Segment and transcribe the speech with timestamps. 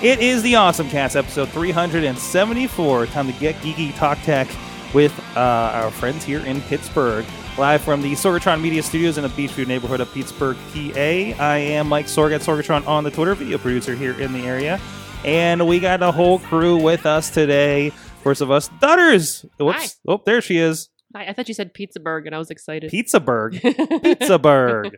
[0.00, 3.06] It is the Awesome Cast, episode 374.
[3.06, 4.46] Time to get geeky talk tech
[4.94, 7.26] with uh, our friends here in Pittsburgh.
[7.58, 11.00] Live from the Sorgatron Media Studios in the Beechview neighborhood of Pittsburgh, PA.
[11.00, 14.80] I am Mike Sorg at Sorgatron on the Twitter, video producer here in the area.
[15.24, 17.90] And we got a whole crew with us today.
[18.22, 19.44] First of us, Dutters.
[19.58, 19.98] Whoops.
[20.06, 20.12] Hi.
[20.12, 20.90] Oh, there she is.
[21.12, 22.92] I, I thought you said Pizzaburg, and I was excited.
[22.92, 23.54] Pizzaburg.
[23.60, 24.92] Pizzaburg.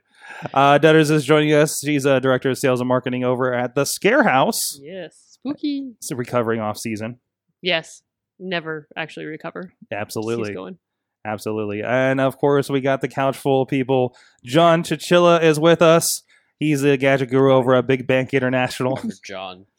[0.55, 1.81] Uh, Dutters is joining us.
[1.85, 4.79] She's a director of sales and marketing over at the Scare House.
[4.83, 5.93] yes, spooky.
[5.99, 7.19] It's a recovering off season.
[7.63, 8.03] Yes,
[8.39, 9.73] never actually recover.
[9.93, 10.55] Absolutely.
[10.55, 10.79] Going.
[11.25, 11.83] Absolutely.
[11.83, 14.17] And of course, we got the couch full of people.
[14.45, 16.23] John Chichilla is with us.
[16.59, 18.99] He's a gadget guru over at Big Bank International.
[19.25, 19.67] John.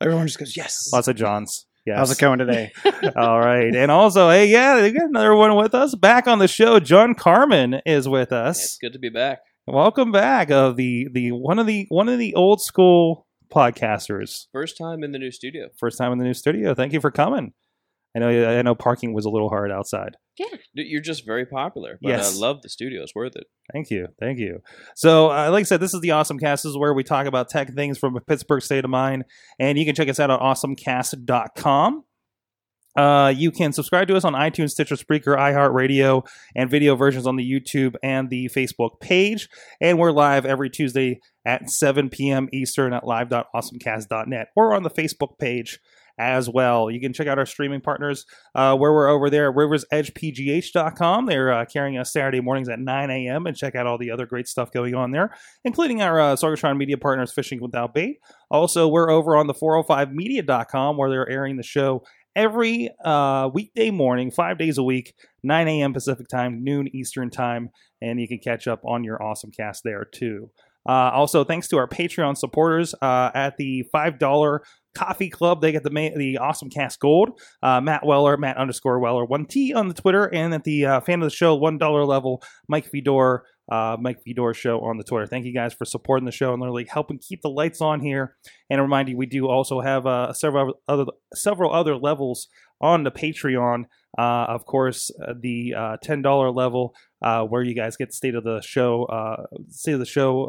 [0.00, 0.90] Everyone just goes, yes.
[0.92, 1.66] Lots of Johns.
[1.86, 1.96] Yes.
[1.98, 2.72] How's it going today?
[3.16, 3.74] All right.
[3.74, 5.94] And also, hey, yeah, we got another one with us.
[5.94, 8.78] Back on the show, John Carmen is with Yeah, it's us.
[8.80, 9.40] good to be back.
[9.66, 10.50] Welcome back.
[10.50, 14.46] Of the the one of the one of the old school podcasters.
[14.52, 15.68] First time in the new studio.
[15.78, 16.74] First time in the new studio.
[16.74, 17.52] Thank you for coming.
[18.16, 20.16] I know I know parking was a little hard outside.
[20.36, 21.98] Dude, You're just very popular.
[22.00, 22.36] But Yes.
[22.36, 23.02] I love the studio.
[23.02, 23.44] It's worth it.
[23.72, 24.08] Thank you.
[24.18, 24.60] Thank you.
[24.96, 26.64] So, uh, like I said, this is the Awesome Cast.
[26.64, 29.24] This is where we talk about tech things from a Pittsburgh state of mind.
[29.58, 32.04] And you can check us out at awesomecast.com.
[32.96, 36.26] Uh, you can subscribe to us on iTunes, Stitcher, Spreaker, iHeartRadio,
[36.56, 39.48] and video versions on the YouTube and the Facebook page.
[39.80, 42.48] And we're live every Tuesday at 7 p.m.
[42.52, 45.78] Eastern at live.awesomecast.net or on the Facebook page
[46.20, 46.90] as well.
[46.90, 51.26] You can check out our streaming partners uh, where we're over there at riversedgepgh.com.
[51.26, 53.46] They're uh, carrying us Saturday mornings at 9 a.m.
[53.46, 56.76] and check out all the other great stuff going on there, including our uh, Sorgatron
[56.76, 58.18] media partners, Fishing Without Bait.
[58.50, 62.04] Also, we're over on the 405media.com where they're airing the show
[62.36, 65.92] every uh, weekday morning, five days a week, 9 a.m.
[65.92, 67.70] Pacific time, noon Eastern time,
[68.02, 70.50] and you can catch up on your awesome cast there too.
[70.88, 74.58] Uh, also, thanks to our Patreon supporters uh, at the $5
[74.94, 77.40] Coffee Club, they get the ma- the Awesome Cast Gold.
[77.62, 81.00] Uh, Matt Weller, Matt underscore Weller, one T on the Twitter, and at the uh,
[81.00, 83.40] fan of the show, one dollar level, Mike Vidor,
[83.70, 85.26] uh, Mike Vidor show on the Twitter.
[85.26, 88.36] Thank you guys for supporting the show and literally helping keep the lights on here.
[88.68, 92.48] And remind you, we do also have uh, several other several other levels
[92.80, 93.84] on the Patreon.
[94.18, 98.60] Uh, of course, uh, the ten dollar level where you guys get state of the
[98.60, 99.06] show
[99.68, 100.46] state of the show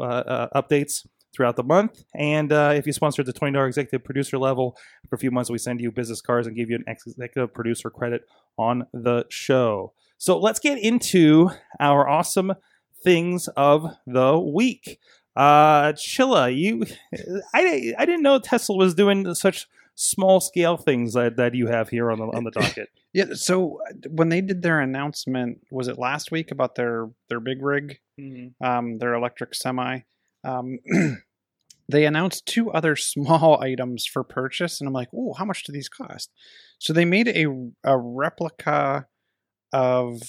[0.54, 2.04] updates throughout the month.
[2.14, 4.76] And uh, if you sponsor the twenty dollar executive producer level,
[5.08, 7.90] for a few months we send you business cards and give you an executive producer
[7.90, 8.22] credit
[8.58, 9.92] on the show.
[10.18, 11.50] So let's get into
[11.80, 12.52] our awesome
[13.02, 15.00] things of the week.
[15.34, 16.84] Uh, Chilla, you,
[17.54, 21.88] I, I didn't know Tesla was doing such small scale things that, that you have
[21.88, 22.90] here on the on the docket.
[23.12, 23.26] yeah.
[23.34, 27.62] So uh, when they did their announcement, was it last week about their their big
[27.62, 27.98] rig,
[28.60, 30.00] um, their electric semi?
[30.44, 30.78] Um,
[31.88, 35.72] they announced two other small items for purchase, and I'm like, oh, how much do
[35.72, 36.30] these cost?
[36.78, 37.46] So they made a
[37.84, 39.06] a replica
[39.72, 40.22] of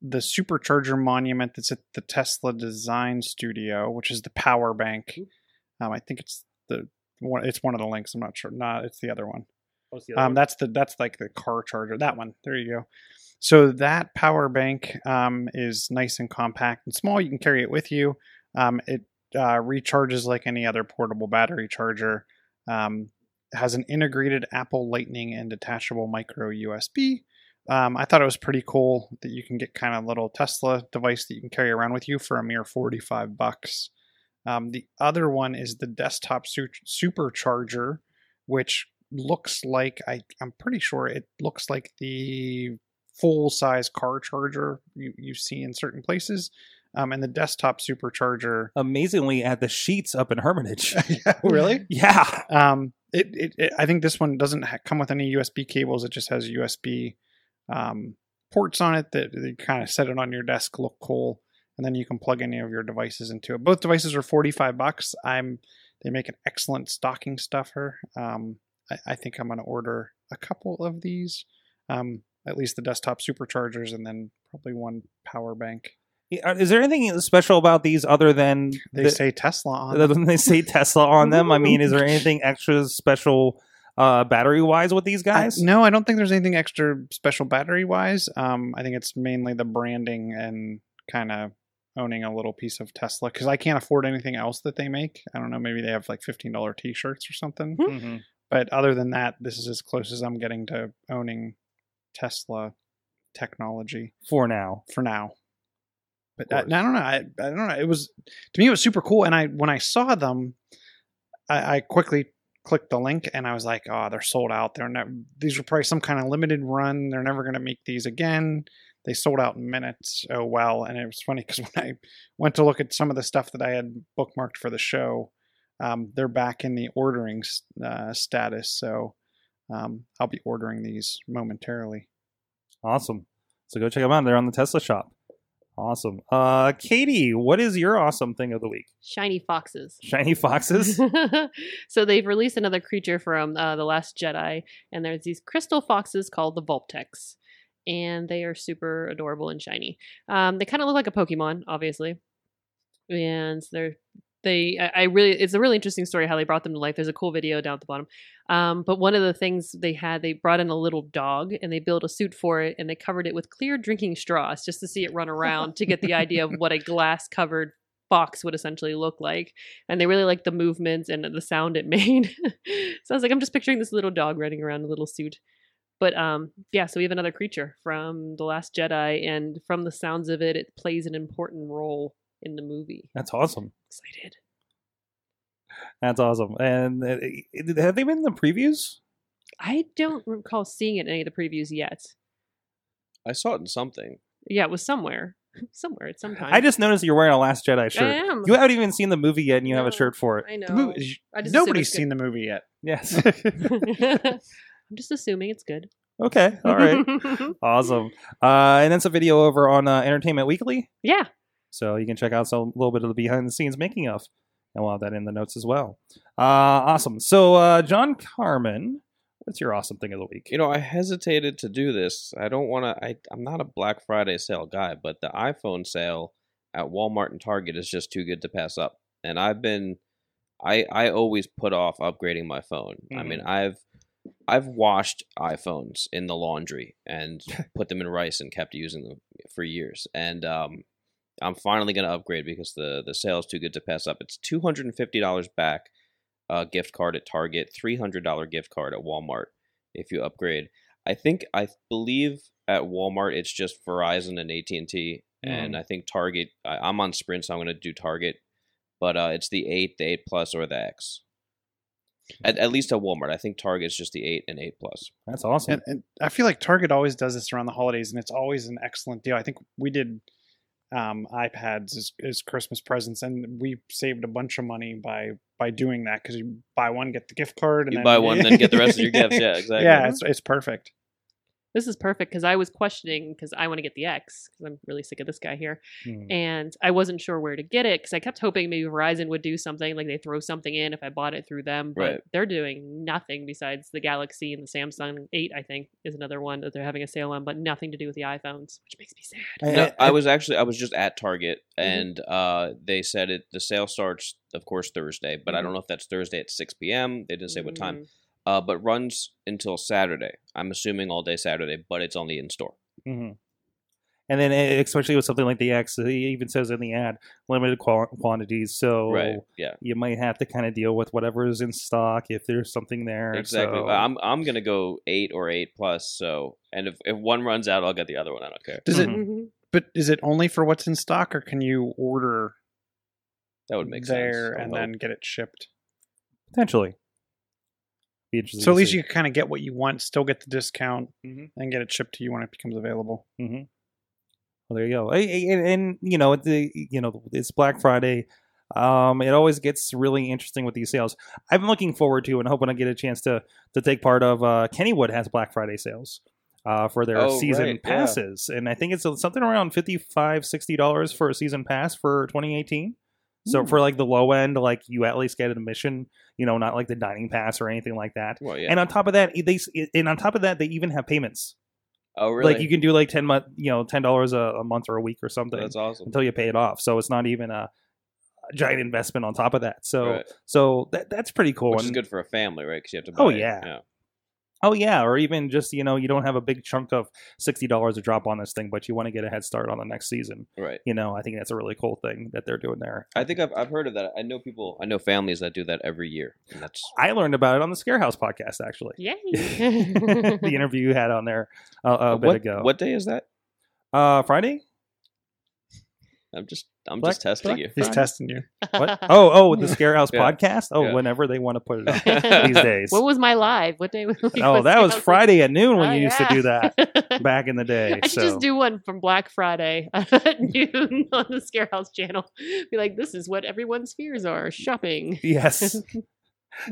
[0.00, 5.18] the supercharger monument that's at the Tesla Design Studio, which is the power bank.
[5.80, 6.88] Um, I think it's the
[7.20, 7.44] one.
[7.44, 8.14] It's one of the links.
[8.14, 8.50] I'm not sure.
[8.50, 9.46] Not it's the other one.
[10.16, 11.96] Um, that's the that's like the car charger.
[11.98, 12.34] That one.
[12.44, 12.86] There you go.
[13.40, 17.20] So that power bank um, is nice and compact and small.
[17.20, 18.16] You can carry it with you.
[18.56, 19.02] Um, it
[19.34, 22.26] uh, recharges like any other portable battery charger.
[22.66, 23.10] Um,
[23.54, 27.22] has an integrated Apple Lightning and detachable micro USB.
[27.70, 30.82] Um, I thought it was pretty cool that you can get kind of little Tesla
[30.90, 33.90] device that you can carry around with you for a mere 45 bucks.
[34.46, 37.98] Um, the other one is the desktop su- supercharger,
[38.46, 42.76] which looks like I, I'm pretty sure it looks like the
[43.20, 46.50] full size car charger you, you see in certain places.
[46.94, 48.68] Um, and the desktop supercharger.
[48.74, 50.94] Amazingly, at the Sheetz up in Hermitage.
[51.26, 51.86] yeah, really?
[51.90, 55.66] yeah, Um, it, it, it I think this one doesn't ha- come with any USB
[55.68, 56.04] cables.
[56.04, 57.16] It just has USB
[57.72, 58.16] um,
[58.52, 61.40] ports on it that you kind of set it on your desk, look cool,
[61.76, 63.64] and then you can plug any of your devices into it.
[63.64, 65.14] Both devices are forty five bucks.
[65.24, 65.58] I'm
[66.02, 67.98] They make an excellent stocking stuffer.
[68.16, 68.56] Um,
[68.90, 71.44] I, I think I'm going to order a couple of these,
[71.88, 75.90] um, at least the desktop superchargers, and then probably one power bank.
[76.30, 79.94] Yeah, Is there anything special about these other than They the- say Tesla on.
[79.96, 80.14] other them.
[80.18, 81.50] than they say Tesla on them?
[81.50, 83.62] I mean, is there anything extra special
[83.96, 85.62] uh, battery wise with these I- guys?
[85.62, 88.28] no, I don't think there's anything extra special battery wise.
[88.36, 90.80] Um, I think it's mainly the branding and
[91.10, 91.52] kind of
[91.96, 95.22] owning a little piece of Tesla because I can't afford anything else that they make.
[95.34, 97.76] I don't know, maybe they have like fifteen dollar T-shirts or something.
[97.76, 98.20] Mhm.
[98.50, 101.54] But other than that, this is as close as I'm getting to owning
[102.14, 102.74] Tesla
[103.34, 105.32] technology For now, for now.
[106.38, 106.60] But I.
[106.60, 106.98] I don't know.
[107.00, 107.74] I, I don't know.
[107.74, 108.10] It was
[108.54, 110.54] to me it was super cool, and I when I saw them,
[111.50, 112.26] I, I quickly
[112.64, 114.74] clicked the link and I was like, oh, they're sold out.
[114.74, 115.06] They're not.
[115.38, 117.08] These were probably some kind of limited run.
[117.08, 118.64] They're never going to make these again.
[119.04, 120.26] They sold out in minutes.
[120.30, 121.92] Oh well, and it was funny because when I
[122.36, 125.32] went to look at some of the stuff that I had bookmarked for the show,
[125.80, 127.42] um, they're back in the ordering
[127.82, 128.70] uh, status.
[128.78, 129.14] So
[129.72, 132.08] um, I'll be ordering these momentarily.
[132.84, 133.26] awesome.
[133.68, 134.24] So go check them out.
[134.24, 135.10] They're on the Tesla shop.
[135.78, 136.20] Awesome.
[136.32, 138.86] Uh, Katie, what is your awesome thing of the week?
[139.00, 139.96] Shiny foxes.
[140.02, 141.00] Shiny foxes.
[141.88, 146.28] so they've released another creature from uh, the Last Jedi, and there's these crystal foxes
[146.28, 147.36] called the Vulptex,
[147.86, 149.98] and they are super adorable and shiny.
[150.28, 152.16] Um, they kind of look like a Pokemon, obviously,
[153.08, 153.92] and they're
[154.44, 156.96] they I, I really it's a really interesting story how they brought them to life.
[156.96, 158.06] There's a cool video down at the bottom.
[158.48, 161.70] Um, but one of the things they had, they brought in a little dog and
[161.70, 164.80] they built a suit for it, and they covered it with clear drinking straws just
[164.80, 167.72] to see it run around to get the idea of what a glass covered
[168.08, 169.52] box would essentially look like
[169.86, 172.34] and they really liked the movements and the sound it made.
[173.04, 175.06] so I was like, I'm just picturing this little dog running around in a little
[175.06, 175.36] suit.
[176.00, 179.90] But um, yeah, so we have another creature from The Last Jedi, and from the
[179.90, 183.10] sounds of it, it plays an important role in the movie.
[183.14, 183.72] That's awesome.
[183.90, 184.36] Excited.
[186.00, 186.56] That's awesome.
[186.60, 187.16] And uh,
[187.82, 188.96] have they been in the previews?
[189.60, 192.04] I don't recall seeing it in any of the previews yet.
[193.26, 194.18] I saw it in something.
[194.48, 195.36] Yeah, it was somewhere.
[195.72, 196.52] somewhere at some time.
[196.52, 198.14] I just noticed you're wearing a Last Jedi I shirt.
[198.14, 198.42] am.
[198.46, 200.46] You haven't even seen the movie yet, and you have a shirt for it.
[200.50, 200.66] I know.
[200.66, 202.62] The movie, I just nobody's seen the movie yet.
[202.82, 203.14] Yes.
[203.24, 205.88] I'm just assuming it's good.
[206.22, 206.58] okay.
[206.64, 207.04] All right.
[207.62, 208.10] awesome.
[208.42, 211.24] Uh, and then some video over on uh, Entertainment Weekly, yeah.
[211.70, 214.24] so you can check out some little bit of the behind the scenes making of,
[214.74, 215.98] and we'll have that in the notes as well.
[216.38, 217.20] Uh, awesome.
[217.20, 219.02] So, uh, John Carmen,
[219.40, 220.48] what's your awesome thing of the week?
[220.50, 222.32] You know, I hesitated to do this.
[222.38, 223.16] I don't want to.
[223.30, 226.32] I'm not a Black Friday sale guy, but the iPhone sale
[226.74, 228.98] at Walmart and Target is just too good to pass up.
[229.24, 229.96] And I've been,
[230.64, 232.96] I I always put off upgrading my phone.
[233.16, 233.78] I mean, I've
[234.46, 237.42] I've washed iPhones in the laundry and
[237.74, 239.20] put them in rice and kept using them
[239.54, 240.06] for years.
[240.14, 240.84] And um,
[241.42, 244.18] I'm finally gonna upgrade because the the sale is too good to pass up.
[244.20, 245.90] It's two hundred and fifty dollars back.
[246.50, 249.46] Uh, gift card at Target, three hundred dollar gift card at Walmart
[249.94, 250.68] if you upgrade.
[251.06, 255.82] I think I believe at Walmart it's just Verizon and AT and T, and I
[255.82, 256.48] think Target.
[256.64, 258.36] I, I'm on Sprint, so I'm going to do Target,
[259.00, 261.22] but uh, it's the eight, the eight plus, or the X.
[262.44, 265.10] At, at least at Walmart, I think Target's just the eight and eight plus.
[265.26, 265.74] That's awesome.
[265.74, 268.66] And, and I feel like Target always does this around the holidays, and it's always
[268.66, 269.34] an excellent deal.
[269.34, 270.20] I think we did
[270.92, 275.70] um, iPads as, as Christmas presents, and we saved a bunch of money by by
[275.70, 278.38] doing that because you buy one, get the gift card, and You then, buy one,
[278.38, 279.38] then get the rest of your gifts.
[279.38, 279.84] Yeah, exactly.
[279.84, 280.92] Yeah, it's it's perfect.
[281.78, 284.72] This is perfect because I was questioning because I want to get the X because
[284.72, 285.80] I'm really sick of this guy here.
[286.04, 286.26] Hmm.
[286.28, 289.42] and I wasn't sure where to get it because I kept hoping maybe Verizon would
[289.42, 292.20] do something like they throw something in if I bought it through them, but Right.
[292.32, 295.52] they're doing nothing besides the Galaxy and the Samsung 8.
[295.56, 298.06] I think is another one that they're having a sale on, but nothing to do
[298.08, 299.76] with the iPhones, which makes me sad.
[299.76, 301.84] No, I was actually I was just at Target Mhm.
[301.84, 303.42] and uh, they said it.
[303.52, 306.74] The sale starts, of course, Thursday, but I don't know if that's Thursday at six
[306.74, 307.24] p.m.
[307.28, 308.06] They didn't say what time.
[308.48, 310.32] Uh, but runs until Saturday.
[310.54, 312.76] I'm assuming all day Saturday, but it's only in store.
[313.06, 313.36] Mhm.
[314.30, 317.16] And then, eh, especially with something like the X, it even says in the ad,
[317.48, 318.74] limited qual- quantities.
[318.74, 319.36] So Right?
[319.58, 319.74] Yeah.
[319.82, 323.04] you might have to kind of deal with whatever is in stock if there's something
[323.04, 323.34] there.
[323.34, 323.78] Exactly.
[323.78, 326.10] So- I'm I'm gonna go eight or eight plus.
[326.10, 328.42] So, and if, if one runs out, I'll get the other one.
[328.42, 328.80] I don't care.
[328.86, 329.08] Does it?
[329.10, 329.26] Mhm.
[329.26, 329.48] mhm.
[329.72, 332.54] But is it only for what's in stock, or can you order
[333.68, 334.56] That would make there sense.
[334.58, 335.68] I and would then get it shipped?
[336.48, 336.94] potentially.
[338.32, 338.60] Be interesting.
[338.62, 338.98] So at least see.
[338.98, 341.50] you kind of get what you want, still get the discount, Mhm.
[341.56, 343.26] and get it shipped to you when it becomes available.
[343.40, 343.62] Mm-hmm.
[344.68, 345.10] Well, there you go.
[345.10, 348.26] And, and, you know, the you know, it's Black Friday.
[348.76, 351.16] Um, it always gets really interesting with these sales.
[351.50, 353.42] I'm looking forward to and hoping I get a chance to
[353.74, 354.42] to take part of.
[354.42, 356.20] Uh, Kennywood has Black Friday sales
[356.66, 357.90] uh, for their Oh, season right, yeah.
[357.90, 362.26] passes, and I think it's something around 55 60 dollars for a season pass for
[362.26, 362.94] 2018.
[363.48, 363.66] So Hmm.
[363.66, 366.74] for like the low end, like you at least get an admission, you know, not
[366.74, 368.38] like the dining pass or anything like that.
[368.40, 368.70] Well, yeah.
[368.70, 369.58] And on top of that, they
[369.94, 371.56] and on top of that, they even have payments.
[372.16, 372.52] oh, really?
[372.54, 375.02] Like you can do like ten month, you know, ten dollars a month or a
[375.02, 376.06] week or something That's awesome.
[376.06, 376.80] until you pay it off.
[376.80, 377.68] So it's not even a,
[378.54, 379.84] giant investment on top of that.
[379.84, 380.26] So Right.
[380.46, 381.72] so that that's pretty cool.
[381.72, 382.78] Which is good for a family, right?
[382.82, 383.22] Because you have to buy.
[383.22, 383.36] Oh, it.
[383.38, 383.80] yeah.
[384.62, 387.66] Oh yeah, or even just you know you don't have a big chunk of sixty
[387.66, 389.78] dollars to drop on this thing, but you want to get a head start on
[389.78, 390.46] the next season.
[390.58, 390.80] right.
[390.84, 393.06] You know, I think that's a really cool thing that they're doing there.
[393.14, 394.12] I think I've I've heard of that.
[394.16, 394.78] I know people.
[394.82, 397.70] I know families that do that every year, and that's I learned about it on
[397.70, 398.94] the Scarehouse podcast actually.
[398.98, 399.14] Yay.
[399.32, 401.48] the interview you had on there
[401.84, 402.60] a, a bit what, ago.
[402.62, 403.26] What day is that?
[403.92, 404.67] Uh, Friday?
[406.36, 407.68] I'm just I'm Black- just testing Black- you.
[407.74, 407.94] He's Fine.
[407.94, 408.42] testing you.
[408.70, 408.98] What?
[409.08, 410.20] Oh, oh, the Scarehouse Yeah.
[410.30, 410.66] podcast.
[410.72, 410.92] Oh, Yeah.
[410.92, 412.90] whenever they want to put it up these days.
[412.90, 413.76] What was my live?
[413.78, 414.04] What day?
[414.04, 414.42] was it?
[414.42, 416.74] oh, that was Friday at noon when Oh, you used to do that
[417.22, 417.98] back in the day.
[418.02, 418.28] I should so.
[418.28, 422.30] just do one from Black Friday at noon on the Scarehouse channel.
[422.70, 425.18] Be like, this is what everyone's fears are: shopping.
[425.22, 425.76] Yes.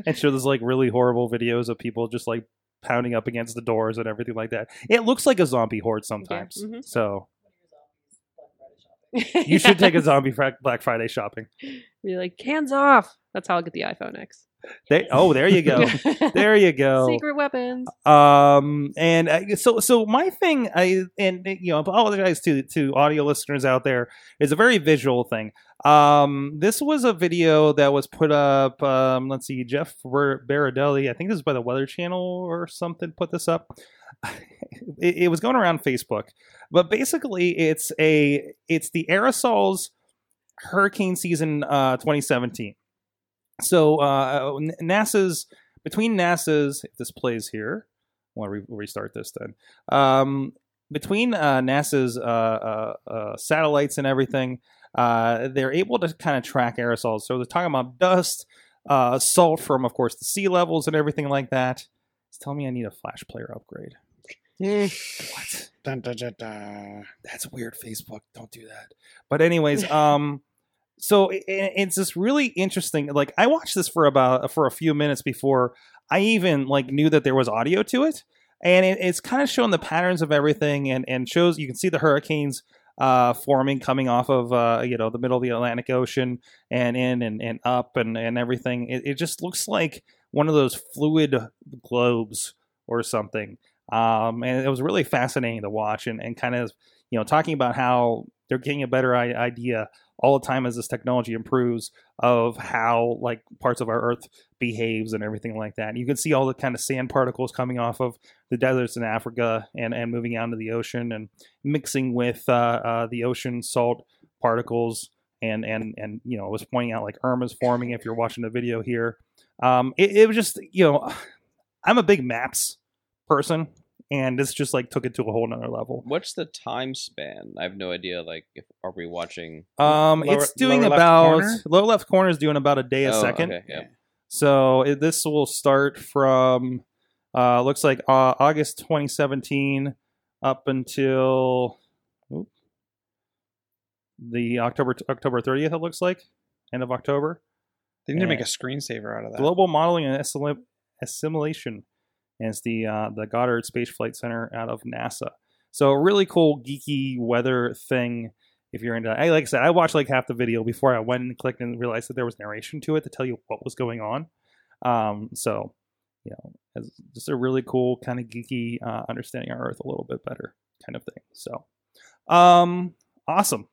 [0.05, 2.43] and show those like really horrible videos of people just like
[2.83, 4.67] pounding up against the doors and everything like that.
[4.89, 6.63] It looks like a zombie horde sometimes.
[6.63, 6.83] mhm.
[6.85, 7.27] So
[9.13, 11.47] you should take a zombie Black Friday shopping.
[12.03, 13.15] Be like, hands off.
[13.33, 14.47] That's how I'll get the iPhone X.
[14.89, 15.85] They, oh, there you go.
[16.33, 17.07] there you go.
[17.07, 17.87] Secret weapons.
[18.05, 22.93] Um, and uh, so, so my thing, I and uh, you know, apologize to to
[22.95, 24.09] audio listeners out there,
[24.39, 25.51] is a very visual thing.
[25.85, 28.81] Um, this was a video that was put up.
[28.81, 32.67] Um, let's see, Jeff Bar- Berardelli, I think this is by the Weather Channel or
[32.67, 33.13] something.
[33.15, 33.77] Put this up.
[34.99, 36.29] It, it was going around Facebook,
[36.71, 39.89] but basically, it's a it's the aerosols
[40.59, 42.73] hurricane season uh 2017.
[43.61, 45.47] So uh, NASA's
[45.83, 49.55] between NASA's if this plays here, I want to re- restart this then.
[49.89, 50.53] Um,
[50.91, 54.59] between uh, NASA's uh, uh, uh, satellites and everything,
[54.95, 57.21] uh, they're able to kind of track aerosols.
[57.21, 58.45] So they're talking about dust,
[58.89, 61.87] uh, salt from, of course, the sea levels and everything like that.
[62.37, 63.95] It's telling me I need a Flash player upgrade.
[65.33, 65.71] What?
[65.83, 67.05] Dun, dun, dun.
[67.23, 68.19] That's weird, Facebook.
[68.35, 68.93] Don't do that.
[69.27, 70.41] But anyways, um,
[70.99, 73.07] so it, it's just really interesting.
[73.07, 75.73] Like I watched this for about for a few minutes before
[76.11, 78.23] I even like knew that there was audio to it,
[78.63, 81.75] and it, it's kind of showing the patterns of everything, and and shows you can
[81.75, 82.61] see the hurricanes
[82.99, 86.39] uh forming coming off of uh you know the middle of the Atlantic Ocean
[86.69, 88.89] and in and, and up and and everything.
[88.89, 90.03] It, it just looks like
[90.37, 91.35] one of those fluid
[91.81, 92.53] globes
[92.85, 93.57] or something.
[93.91, 96.71] Um, and it was really fascinating to watch and, and kind of
[97.09, 99.89] you know talking about how they're getting a better idea
[100.19, 104.27] all the time as this technology improves of how like parts of our earth
[104.59, 105.89] behaves and everything like that.
[105.89, 108.17] And you can see all the kind of sand particles coming off of
[108.51, 111.29] the deserts in africa and and moving out into the ocean and
[111.63, 114.05] mixing with uh, uh, the ocean salt
[114.39, 115.09] particles.
[115.41, 118.43] And and and you know it was pointing out like irma's forming if you're watching
[118.43, 119.17] the video here
[119.61, 121.11] um it, it was just you know
[121.85, 122.77] i'm a big maps
[123.27, 123.67] person
[124.09, 127.55] and this just like took it to a whole nother level What's the time span?
[127.59, 128.21] I have no idea.
[128.23, 129.65] Like, if are we watching?
[129.77, 131.57] Um, Lower- it's doing lower about corner?
[131.65, 133.51] lower left corner is doing about a day a Oh, second.
[133.51, 133.81] okay, yeah.
[134.29, 136.83] So it, this will start from
[137.35, 139.93] uh, looks like uh, August 2017
[140.41, 141.77] up until
[144.19, 145.73] the October October 30th.
[145.73, 146.21] It looks like
[146.73, 147.41] end of October.
[148.07, 149.39] They need to make a screensaver out of that.
[149.39, 150.63] Global Modeling and Assimil-
[151.03, 151.83] Assimilation
[152.39, 155.29] is the uh, the Goddard Space Flight Center out of NASA.
[155.71, 158.31] So a really cool geeky weather thing.
[158.73, 160.99] If you're into, I like I said, I watched like half the video before I
[160.99, 163.63] went and clicked and realized that there was narration to it to tell you what
[163.63, 164.27] was going on.
[164.85, 165.73] Um, so
[166.25, 169.87] you know, it's just a really cool kind of geeky uh, understanding our Earth a
[169.87, 171.23] little bit better kind of thing.
[171.33, 171.65] So,
[172.33, 172.93] um,
[173.27, 173.67] awesome.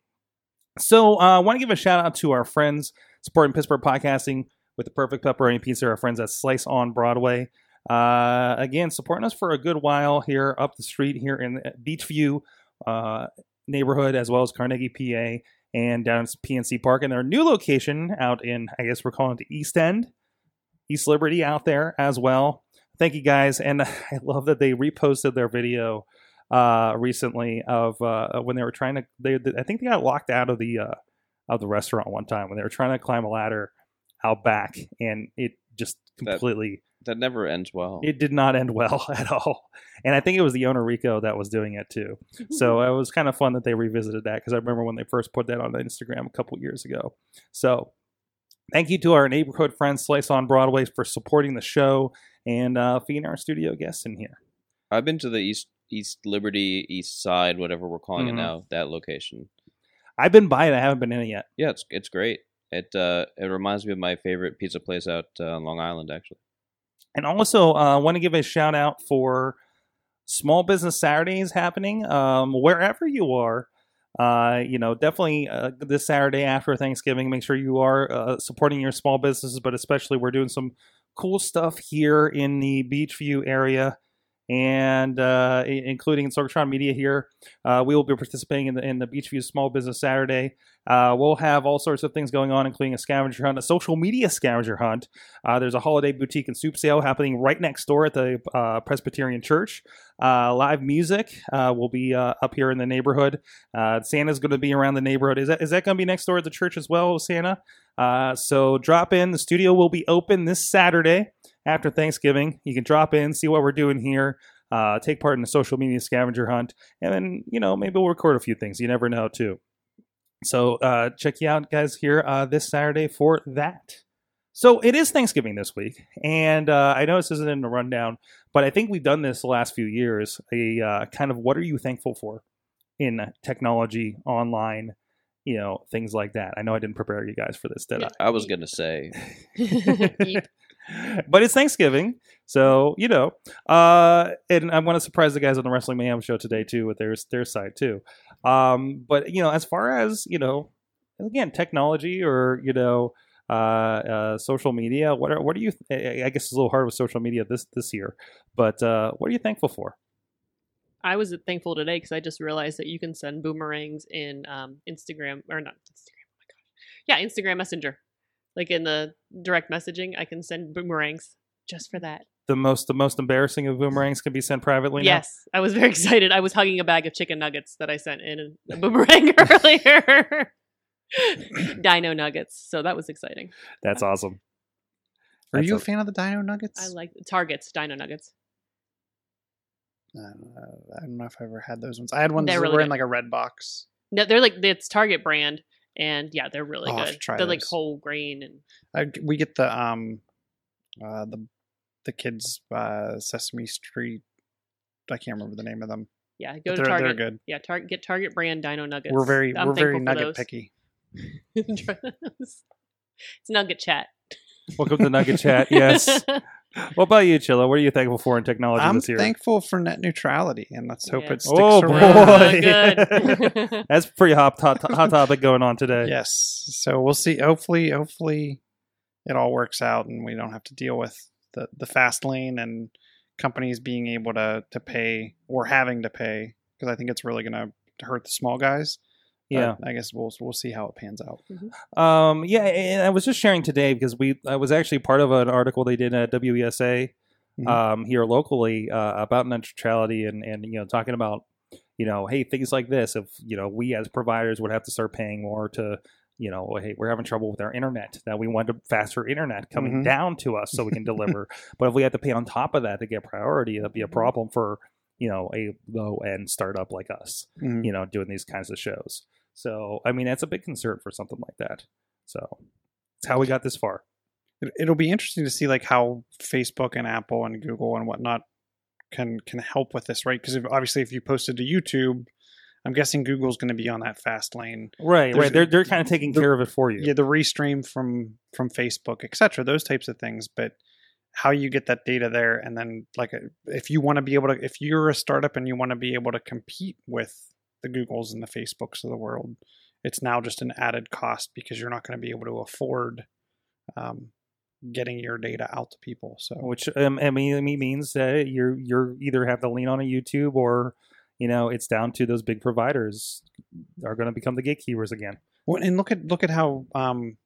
[0.79, 2.93] So uh, I want to give a shout out to our friends
[3.25, 4.45] supporting Pittsburgh podcasting
[4.76, 5.87] with the perfect pepperoni pizza.
[5.87, 7.49] Our friends at Slice on Broadway.
[7.88, 12.40] Uh, again, supporting us for a good while here up the street here in Beechview
[12.87, 13.26] uh,
[13.66, 15.43] neighborhood, as well as Carnegie, PA,
[15.75, 17.02] and down in PNC Park.
[17.02, 20.09] And their new location out in, I guess we're calling it East End,
[20.90, 22.62] East Liberty out there as well.
[22.99, 26.04] Thank you guys, and I love that they reposted their video
[26.50, 29.07] uh, recently of uh, when they were trying to.
[29.19, 30.95] They, I think they got locked out of the uh,
[31.48, 33.72] of the restaurant one time when they were trying to climb a ladder
[34.24, 38.00] out back, and it just completely That never ends well.
[38.02, 39.62] it did not end well at all.
[40.04, 42.16] And I think it was the owner Rico that was doing it too.
[42.52, 45.04] So it was kind of fun that they revisited that because I remember when they
[45.04, 47.14] first put that on Instagram a couple years ago.
[47.52, 47.92] So
[48.72, 52.12] thank you to our neighborhood friends Slice on Broadway for supporting the show
[52.46, 54.38] and uh, feeding our studio guests in here.
[54.90, 58.30] I've been to the East East Liberty East Side, whatever we're calling Mhm.
[58.30, 58.64] it now.
[58.70, 59.48] That location.
[60.18, 60.75] I've been by it.
[60.75, 61.47] I haven't been in it yet.
[61.56, 62.40] Yeah, it's it's great.
[62.71, 66.11] It uh, it reminds me of my favorite pizza place out uh, on Long Island,
[66.11, 66.38] actually.
[67.14, 69.56] And also, I uh, want to give a shout out for
[70.26, 73.68] Small Business Saturdays happening um, wherever you are.
[74.18, 78.80] Uh, you know, definitely uh, this Saturday after Thanksgiving, make sure you are uh, supporting
[78.80, 80.73] your small businesses, but especially we're doing some
[81.16, 83.99] cool stuff here in the Beechview area
[84.48, 87.28] and uh, including in Sorgatron Media here.
[87.64, 90.56] Uh, we will be participating in the in the Beechview Small Business Saturday.
[90.86, 93.96] Uh, we'll have all sorts of things going on, including a scavenger hunt, a social
[93.96, 95.08] media scavenger hunt.
[95.44, 98.80] Uh, there's a holiday boutique and soup sale happening right next door at the uh,
[98.80, 99.82] Presbyterian Church.
[100.22, 103.40] Uh, live music will be up here in the neighborhood.
[104.02, 105.38] Santa's going to be around the neighborhood.
[105.38, 107.58] Is that is that going to be next door at the church as well, Santa?
[108.36, 109.30] So drop in.
[109.30, 111.30] The studio will be open this Saturday
[111.66, 112.61] after Thanksgiving.
[112.64, 114.38] You can drop in, see what we're doing here,
[114.71, 118.09] uh, take part in the social media scavenger hunt, and then you know maybe we'll
[118.09, 118.80] record a few things.
[118.80, 119.61] You never know too.
[120.44, 123.94] So uh, check you out, guys, here uh, this Saturday for that.
[124.52, 128.18] So it is Thanksgiving this week, and uh, I know this isn't in the rundown,
[128.52, 130.40] but I think we've done this the last few years.
[130.52, 132.42] A uh, kind of what are you thankful for
[133.00, 134.92] in technology, online,
[135.44, 136.54] you know, things like that.
[136.56, 138.09] I know I didn't prepare you guys for this, did I?
[138.21, 139.11] I was gonna say
[139.59, 140.47] Yeep.
[141.29, 142.14] but it's Thanksgiving,
[142.47, 143.33] so you know.
[143.69, 146.87] Uh, and I want to surprise the guys on the Wrestling Mayhem show today too
[146.87, 148.00] with their their side too.
[148.45, 150.71] Um, but you know, as far as you know,
[151.21, 153.12] again, technology or you know,
[153.49, 155.14] uh, uh, social media.
[155.14, 155.73] What are what are you?
[155.91, 158.17] I I guess it's a little hard with social media this this year,
[158.57, 159.97] but uh, what are you thankful for?
[161.03, 164.79] I was thankful today because I just realized that you can send boomerangs in um,
[164.88, 166.25] Instagram or not Instagram.
[166.26, 167.99] Oh my gosh, yeah, Instagram Messenger.
[168.56, 171.37] Like in the direct messaging, I can send boomerangs
[171.68, 172.23] just for that.
[172.46, 175.02] The most the most embarrassing of boomerangs can be sent privately.
[175.02, 175.06] now?
[175.16, 176.30] Yes, I was very excited.
[176.30, 180.52] I was hugging a bag of chicken nuggets that I sent in a boomerang earlier.
[181.80, 182.66] Dino nuggets.
[182.68, 183.50] So that was exciting.
[183.82, 184.40] that's awesome.
[185.52, 186.84] Are That's you a a- fan of the Dino Nuggets?
[186.84, 188.32] I like targets, dino nuggets.
[190.16, 192.12] I don't know, I don't know if I ever had those ones.
[192.12, 193.87] I had ones They're that really were in like a red box.
[194.12, 195.62] No, they're like it's Target brand,
[195.96, 197.18] and yeah, they're really I'll good.
[197.38, 198.61] They're like whole grain and
[198.94, 200.20] I, we get the um,
[201.04, 201.46] uh, the
[202.04, 204.22] the kids uh, Sesame Street.
[205.11, 206.09] I can't remember the name of them.
[206.38, 207.16] yeah, But go to they're Target.
[207.16, 207.40] they're good.
[207.46, 209.12] Yeah, Target get Target brand Dino nuggets.
[209.12, 210.37] We're very I'm we're very nugget those.
[210.37, 210.72] picky.
[211.54, 212.62] it's
[213.48, 214.09] Nugget Chat.
[214.78, 215.68] Welcome to Nugget Chat.
[215.70, 216.24] Yes.
[216.96, 217.68] What about you, Chilla?
[217.68, 219.18] What are you thankful for in technology I'm this year?
[219.18, 221.32] thankful for net neutrality, and let's hope Yeah.
[221.34, 221.90] it sticks Oh, around.
[222.26, 222.60] boy.
[222.64, 223.87] Oh, good.
[223.88, 226.06] That's pretty hot, hot, hot topic going on today.
[226.08, 226.64] Yes.
[226.72, 227.38] So we'll see.
[227.38, 228.60] Hopefully, hopefully,
[229.26, 231.16] it all works out, and we don't have to deal with
[231.52, 232.90] the the fast lane and
[233.38, 237.42] companies being able to to pay or having to pay because I think it's really
[237.44, 237.72] going to
[238.04, 238.98] hurt the small guys.
[239.50, 239.74] But Yeah.
[239.85, 241.42] I guess we'll we'll see how it pans out.
[242.00, 245.30] Um, yeah, and I was just sharing today because we I was actually part of
[245.33, 247.11] an article they did at WESA
[247.61, 247.68] Mhm.
[247.68, 251.44] um, here locally uh, about net neutrality and and you know talking about
[251.98, 254.90] you know hey things like this if you know we as providers would have to
[254.90, 255.98] start paying more to
[256.37, 259.70] you know hey we're having trouble with our internet that we want a faster internet
[259.70, 260.04] coming Mhm.
[260.04, 261.46] down to us so we can deliver
[261.78, 264.00] but if we have to pay on top of that to get priority that'd be
[264.00, 264.80] a problem for
[265.18, 267.85] you know a low end startup like us Mhm.
[267.85, 269.27] you know, doing these kinds of shows.
[269.53, 271.85] So, I mean, that's a big concern for something like that.
[272.27, 272.59] So,
[273.18, 274.03] it's how we got this far.
[274.61, 278.40] It, it'll be interesting to see like how Facebook and Apple and Google and whatnot
[279.12, 280.40] can can help with this, right?
[280.40, 282.27] Because obviously, if you posted to YouTube,
[282.85, 284.90] I'm guessing Google's going to be on that fast lane.
[285.00, 285.53] Right, There's- right.
[285.53, 287.00] They're they're kind of taking the- care of it for you.
[287.03, 290.72] yeah the restream from from facebook etc those types of things but
[291.35, 294.35] how you get that data there and then like uh, if you want to be
[294.35, 297.51] able to if you're a startup and you want to be able to compete with
[297.83, 299.57] the googles and the facebooks of the world
[300.05, 303.25] it's now just an added cost because you're not going to be able to afford
[303.97, 304.29] um,
[304.92, 308.49] getting your data out to people so Which um, I mean, I mean, means that
[308.49, 310.94] you're you're either have to lean on a YouTube or
[311.38, 313.42] you know it's down to those big providers
[314.05, 315.38] are going to become the gatekeepers again.
[315.66, 317.37] Well, and look at look at how um,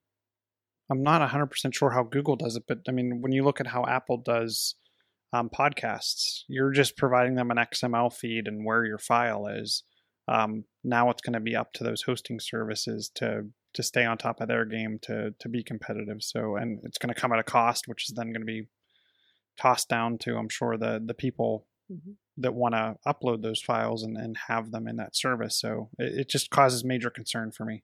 [0.91, 3.61] I'm not 100 percent sure how Google does it, but I mean, when you look
[3.61, 4.75] at how Apple does
[5.33, 9.83] um, podcasts, you're just providing them an XML feed and where your file is.
[10.29, 14.17] Um, now it's going to be up to those hosting services to to stay on
[14.19, 16.23] top of their game to to be competitive.
[16.23, 18.69] So, and it's going to come at a cost, which is then going to be
[19.59, 22.17] tossed down to, I'm sure, the the people Mhm.
[22.37, 25.59] that want to upload those files and, and have them in that service.
[25.59, 27.83] So it, it just causes major concern for me.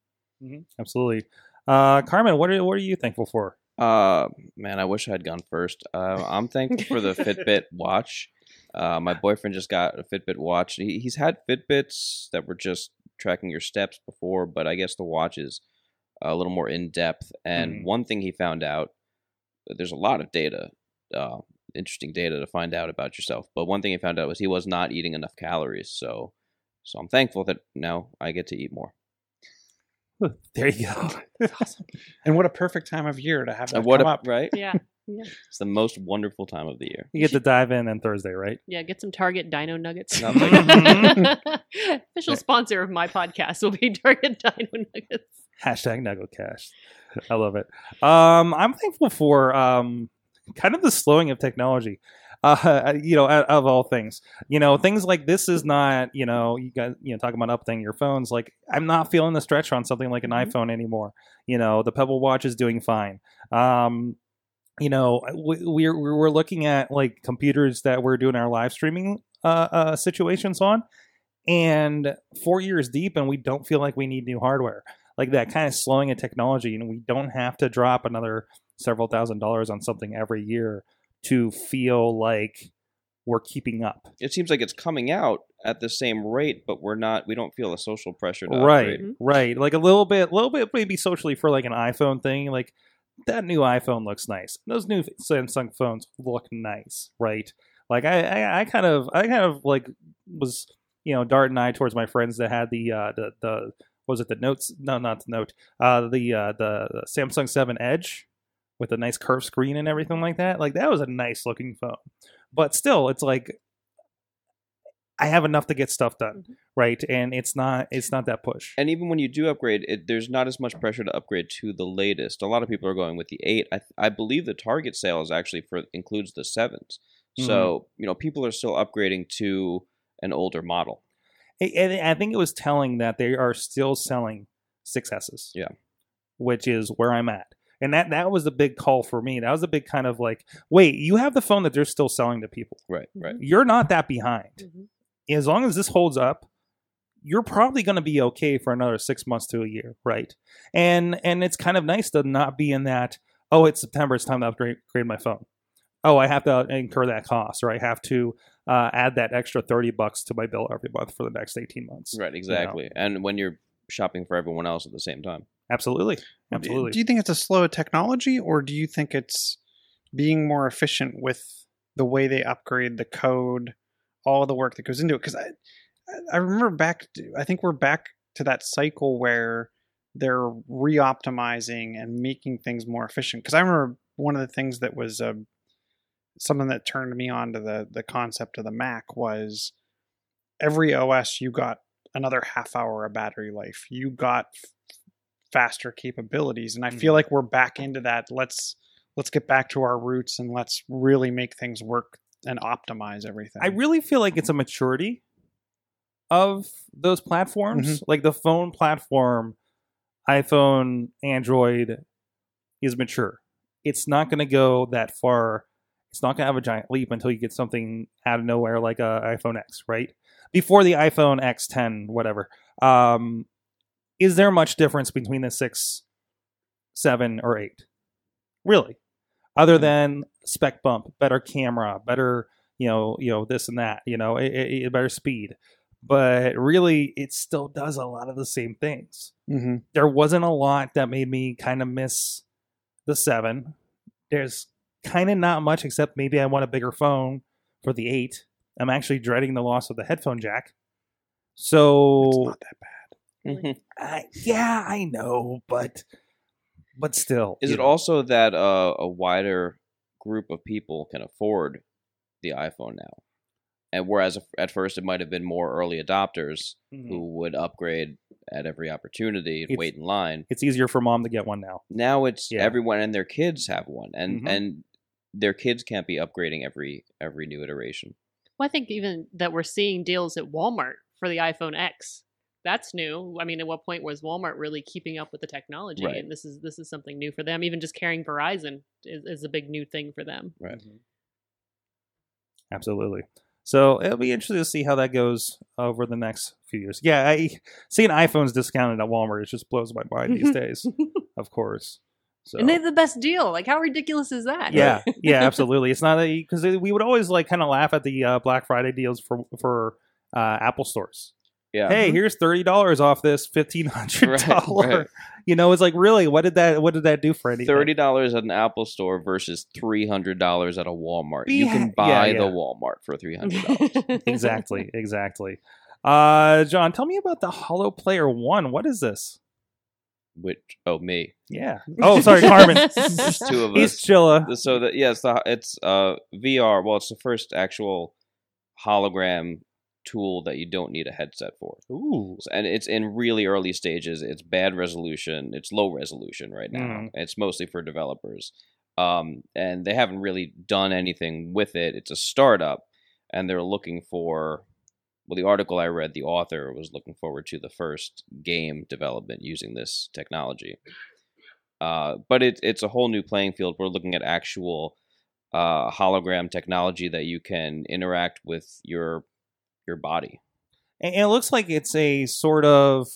[0.79, 1.25] Absolutely.
[1.67, 3.57] Uh, Carmen, what are what are you thankful for?
[3.79, 5.83] Uh, man, I wish I had gone first.
[5.93, 8.29] Uh, I'm thankful for the Fitbit watch.
[8.75, 10.75] Uh, my boyfriend just got a Fitbit watch.
[10.77, 15.05] He, he's had Fitbits that were just tracking your steps before, but I guess the
[15.05, 15.61] watch is
[16.23, 17.33] a little more in depth.
[17.45, 17.85] And Mhm.
[17.85, 18.91] one thing he found out,
[19.67, 20.71] there's a lot of data,
[21.15, 21.39] uh,
[21.75, 23.47] interesting data to find out about yourself.
[23.55, 25.91] But one thing he found out was he was not eating enough calories.
[25.91, 26.33] So,
[26.83, 28.95] so I'm thankful that now I get to eat more.
[30.55, 31.11] There you go.
[31.61, 31.85] Awesome.
[32.25, 34.27] And what a perfect time of year to have that And what come a, up.
[34.27, 34.51] right?
[35.07, 35.23] Yeah.
[35.49, 37.11] It's the most wonderful time of the year.
[37.13, 38.59] You get to dive in on Thursday, right?
[38.67, 40.19] Yeah, get some Target Dino Nuggets.
[40.23, 40.35] Not
[42.17, 45.27] Official sponsor of my podcast will be Target Dino Nuggets.
[45.63, 46.71] Hashtag Nugget Cash.
[47.31, 47.67] I love it.
[48.03, 50.09] Um, I'm thankful for um,
[50.57, 52.01] kind of the slowing of technology.
[52.65, 56.57] Uh, you know, of, all things, you know, things like this is not, you know,
[56.59, 58.31] you guys, you know, talking about updating your phones.
[58.31, 60.47] Like, I'm not feeling the stretch on something like an Mhm.
[60.51, 61.13] iPhone anymore.
[61.47, 63.21] You know, the Pebble Watch is doing fine.
[63.51, 64.17] Um,
[64.81, 69.23] you know, we, we're we're looking at like computers that we're doing our live streaming
[69.43, 70.83] uh, uh, situations on,
[71.47, 74.83] and four years deep, and we don't feel like we need new hardware
[75.17, 78.47] like that kind of slowing of technology and we don't have to drop another
[78.79, 80.83] several thousand dollars on something every year
[81.27, 82.71] to feel like
[83.27, 86.95] we're keeping up It seems like it's coming out at the same rate, but we're
[86.95, 87.27] not.
[87.27, 89.01] We don't feel a social pressure to right upgrade.
[89.01, 89.15] Mhm.
[89.19, 92.73] right like a little bit little bit maybe socially for like an iphone thing like
[93.27, 97.51] that new iphone looks nice those new samsung phones look nice right
[97.89, 99.87] like i i, I kind of i kind of like
[100.27, 100.67] was
[101.05, 103.71] you know dart and i towards my friends that had the uh the the
[104.05, 107.49] what was it the notes no not the note uh the uh the, the samsung
[107.49, 108.27] 7 edge
[108.79, 111.75] with a nice curved screen and everything like that like that was a nice looking
[111.81, 111.97] phone
[112.53, 113.51] but still it's like
[115.19, 116.55] i have enough to get stuff done Mhm.
[116.77, 120.07] right and it's not it's not that push And even when you do upgrade, it,
[120.09, 122.43] there's not as much pressure to upgrade to the latest.
[122.43, 123.67] A lot of people are going with the eight.
[123.73, 126.99] I, I believe the Target sale is actually for includes the sevens.
[127.39, 127.47] Mm-hmm.
[127.47, 129.87] So you know people are still upgrading to
[130.21, 131.05] an older model.
[131.63, 134.49] I- and I think it was telling that they are still selling
[134.85, 135.53] 6S's.
[135.55, 135.69] Yeah.
[136.39, 137.47] Which is where I'm at.
[137.85, 139.41] And that that was the big call for me.
[139.41, 142.09] That was a big kind of like, wait, you have the phone that they're still
[142.09, 142.79] selling to people.
[142.89, 143.35] Right, right.
[143.39, 144.49] You're not that behind.
[144.57, 144.89] Mhm.
[145.29, 146.49] As long as this holds up,
[147.23, 150.35] you're probably going to be okay for another 6 months to a year, right?
[150.73, 153.19] And and it's kind of nice to not be in that,
[153.53, 155.45] oh, it's September, it's time to upgrade upgrade my phone.
[156.03, 158.35] Oh, I have to incur that cost or I have to
[158.67, 161.87] uh, add that extra 30 bucks to my bill every month for the next 18
[161.87, 162.17] months.
[162.19, 162.89] Right, exactly.
[162.97, 163.59] And when you're
[163.91, 165.45] shopping for everyone else at the same time.
[165.71, 166.19] Absolutely.
[166.53, 166.93] Absolutely.
[166.93, 169.59] Do you think it's a slow technology, or do you think it's
[170.15, 171.43] being more efficient with
[171.97, 173.75] the way they upgrade the code,
[174.25, 175.19] all the work that goes into it?
[175.19, 175.47] Because I,
[176.33, 177.07] I remember back.
[177.15, 179.71] To, I think we're back to that cycle where
[180.15, 183.43] they're re-optimizing and making things more efficient.
[183.43, 185.33] Because I remember one of the things that was uh,
[186.39, 189.73] something that turned me on to the the concept of the Mac was
[190.61, 191.79] every OS you got
[192.15, 193.87] another half hour of battery life.
[193.91, 194.47] You got
[195.55, 197.15] faster capabilities, and I feel Mhm.
[197.17, 198.27] like we're back into that.
[198.31, 198.77] Let's
[199.17, 203.63] let's get back to our roots and let's really make things work and optimize everything.
[203.63, 205.23] I really feel like it's a maturity
[206.31, 207.87] of those platforms.
[207.87, 208.05] Mm-hmm.
[208.09, 209.57] Like the phone platform,
[210.29, 212.05] iPhone, Android
[212.83, 213.39] is mature.
[213.85, 215.67] It's not going to go that far.
[216.11, 218.81] It's not going to have a giant leap until you get something out of nowhere
[218.81, 220.11] like a iPhone X, right?
[220.53, 222.49] Before the iPhone X10, whatever.
[222.83, 223.47] Um,
[224.19, 226.03] is there much difference between the six,
[226.95, 227.85] seven, or eight?
[228.65, 228.97] Really?
[229.57, 232.49] Other than spec bump, better camera, better
[232.79, 235.57] you know, you know this and that, you know, it, it, better speed.
[236.03, 239.33] But really, it still does a lot of the same things.
[239.49, 242.43] hmm There wasn't a lot that made me kind of miss
[243.07, 243.75] the seven.
[244.31, 244.67] There's
[245.05, 247.43] kind of not much except maybe I want a bigger phone
[247.83, 248.45] for the eight.
[248.79, 250.75] I'm actually dreading the loss of the headphone jack.
[251.55, 252.55] So it's So
[253.45, 253.77] not that bad.
[253.99, 256.05] I, yeah, I know, but
[256.97, 257.85] but still, Is it know.
[257.85, 259.79] also that uh, a wider
[260.21, 261.81] group of people can afford
[262.43, 263.23] the iPhone now?
[263.93, 267.09] And whereas at first it might have been more early adopters Mhm.
[267.09, 268.17] who would upgrade
[268.53, 271.61] at every opportunity and It's- wait in line, It's easier for mom to get one
[271.61, 271.83] now.
[271.91, 272.63] now it's Yeah.
[272.63, 274.49] everyone and their kids have one, and Mhm.
[274.49, 274.85] and
[275.33, 278.15] their kids can't be upgrading every every new iteration.
[278.59, 282.23] Well, I think even that we're seeing deals at Walmart for the iPhone X.
[282.65, 283.37] That's new.
[283.41, 286.05] I mean, at what point was Walmart really keeping up with the technology?
[286.05, 286.17] Right.
[286.17, 287.63] And this is this is something new for them.
[287.63, 290.55] Even just carrying Verizon is, is a big new thing for them.
[290.59, 290.81] Right.
[292.73, 293.23] Absolutely.
[293.65, 297.01] So it'll be interesting to see how that goes over the next few years.
[297.03, 297.51] Yeah, I
[297.91, 300.87] seeing iPhones discounted at Walmart it just blows my mind these days.
[301.37, 302.01] Of course.
[302.47, 303.51] So And they have the best deal.
[303.51, 304.73] Like, how ridiculous is that?
[304.75, 305.91] yeah, yeah, absolutely.
[305.91, 308.67] It's not a because we would always like kind of laugh at the uh, Black
[308.67, 309.97] Friday deals for for
[310.37, 311.34] uh, Apple stores.
[311.75, 311.89] Yeah.
[311.89, 315.07] hey, here's thirty dollars off this fifteen hundred Right, right.
[315.45, 316.81] You know, it's like really, what did that?
[316.81, 317.67] What did that do for anything?
[317.67, 321.47] Thirty dollars at an Apple store versus three hundred dollars at a Walmart.
[321.47, 322.39] Be you can buy yeah.
[322.39, 324.23] the Walmart for three hundred dollars.
[324.27, 325.59] exactly, exactly.
[326.05, 328.71] Uh, John, tell me about the HoloPlayer One.
[328.71, 329.41] What is this?
[330.37, 331.81] Which oh me, Yeah.
[332.01, 332.77] Oh, sorry, Carmen.
[332.77, 334.01] there's two of us He's.
[334.01, 334.57] Chilla.
[334.57, 336.85] So that yes, the, it's uh VR.
[336.85, 338.15] Well, it's the first actual
[338.87, 339.59] hologram
[340.05, 341.79] tool that you don't need a headset for.
[341.91, 342.39] Ooh.
[342.53, 344.23] And it's in really early stages.
[344.23, 345.51] It's bad resolution.
[345.53, 346.81] It's low resolution right now.
[346.81, 347.11] Mm.
[347.15, 348.53] It's mostly for developers,
[348.97, 351.95] um, and they haven't really done anything with it.
[351.95, 352.85] It's a startup,
[353.33, 354.65] and they're looking for.
[355.27, 359.41] Well, the article I read, the author was looking forward to the first game development
[359.41, 360.77] using this technology.
[361.81, 363.77] Uh, but it, it's a whole new playing field.
[363.79, 364.97] We're looking at actual
[365.55, 369.25] uh, hologram technology that you can interact with your
[369.87, 370.41] your body.
[371.01, 373.09] And it looks like it's a sort of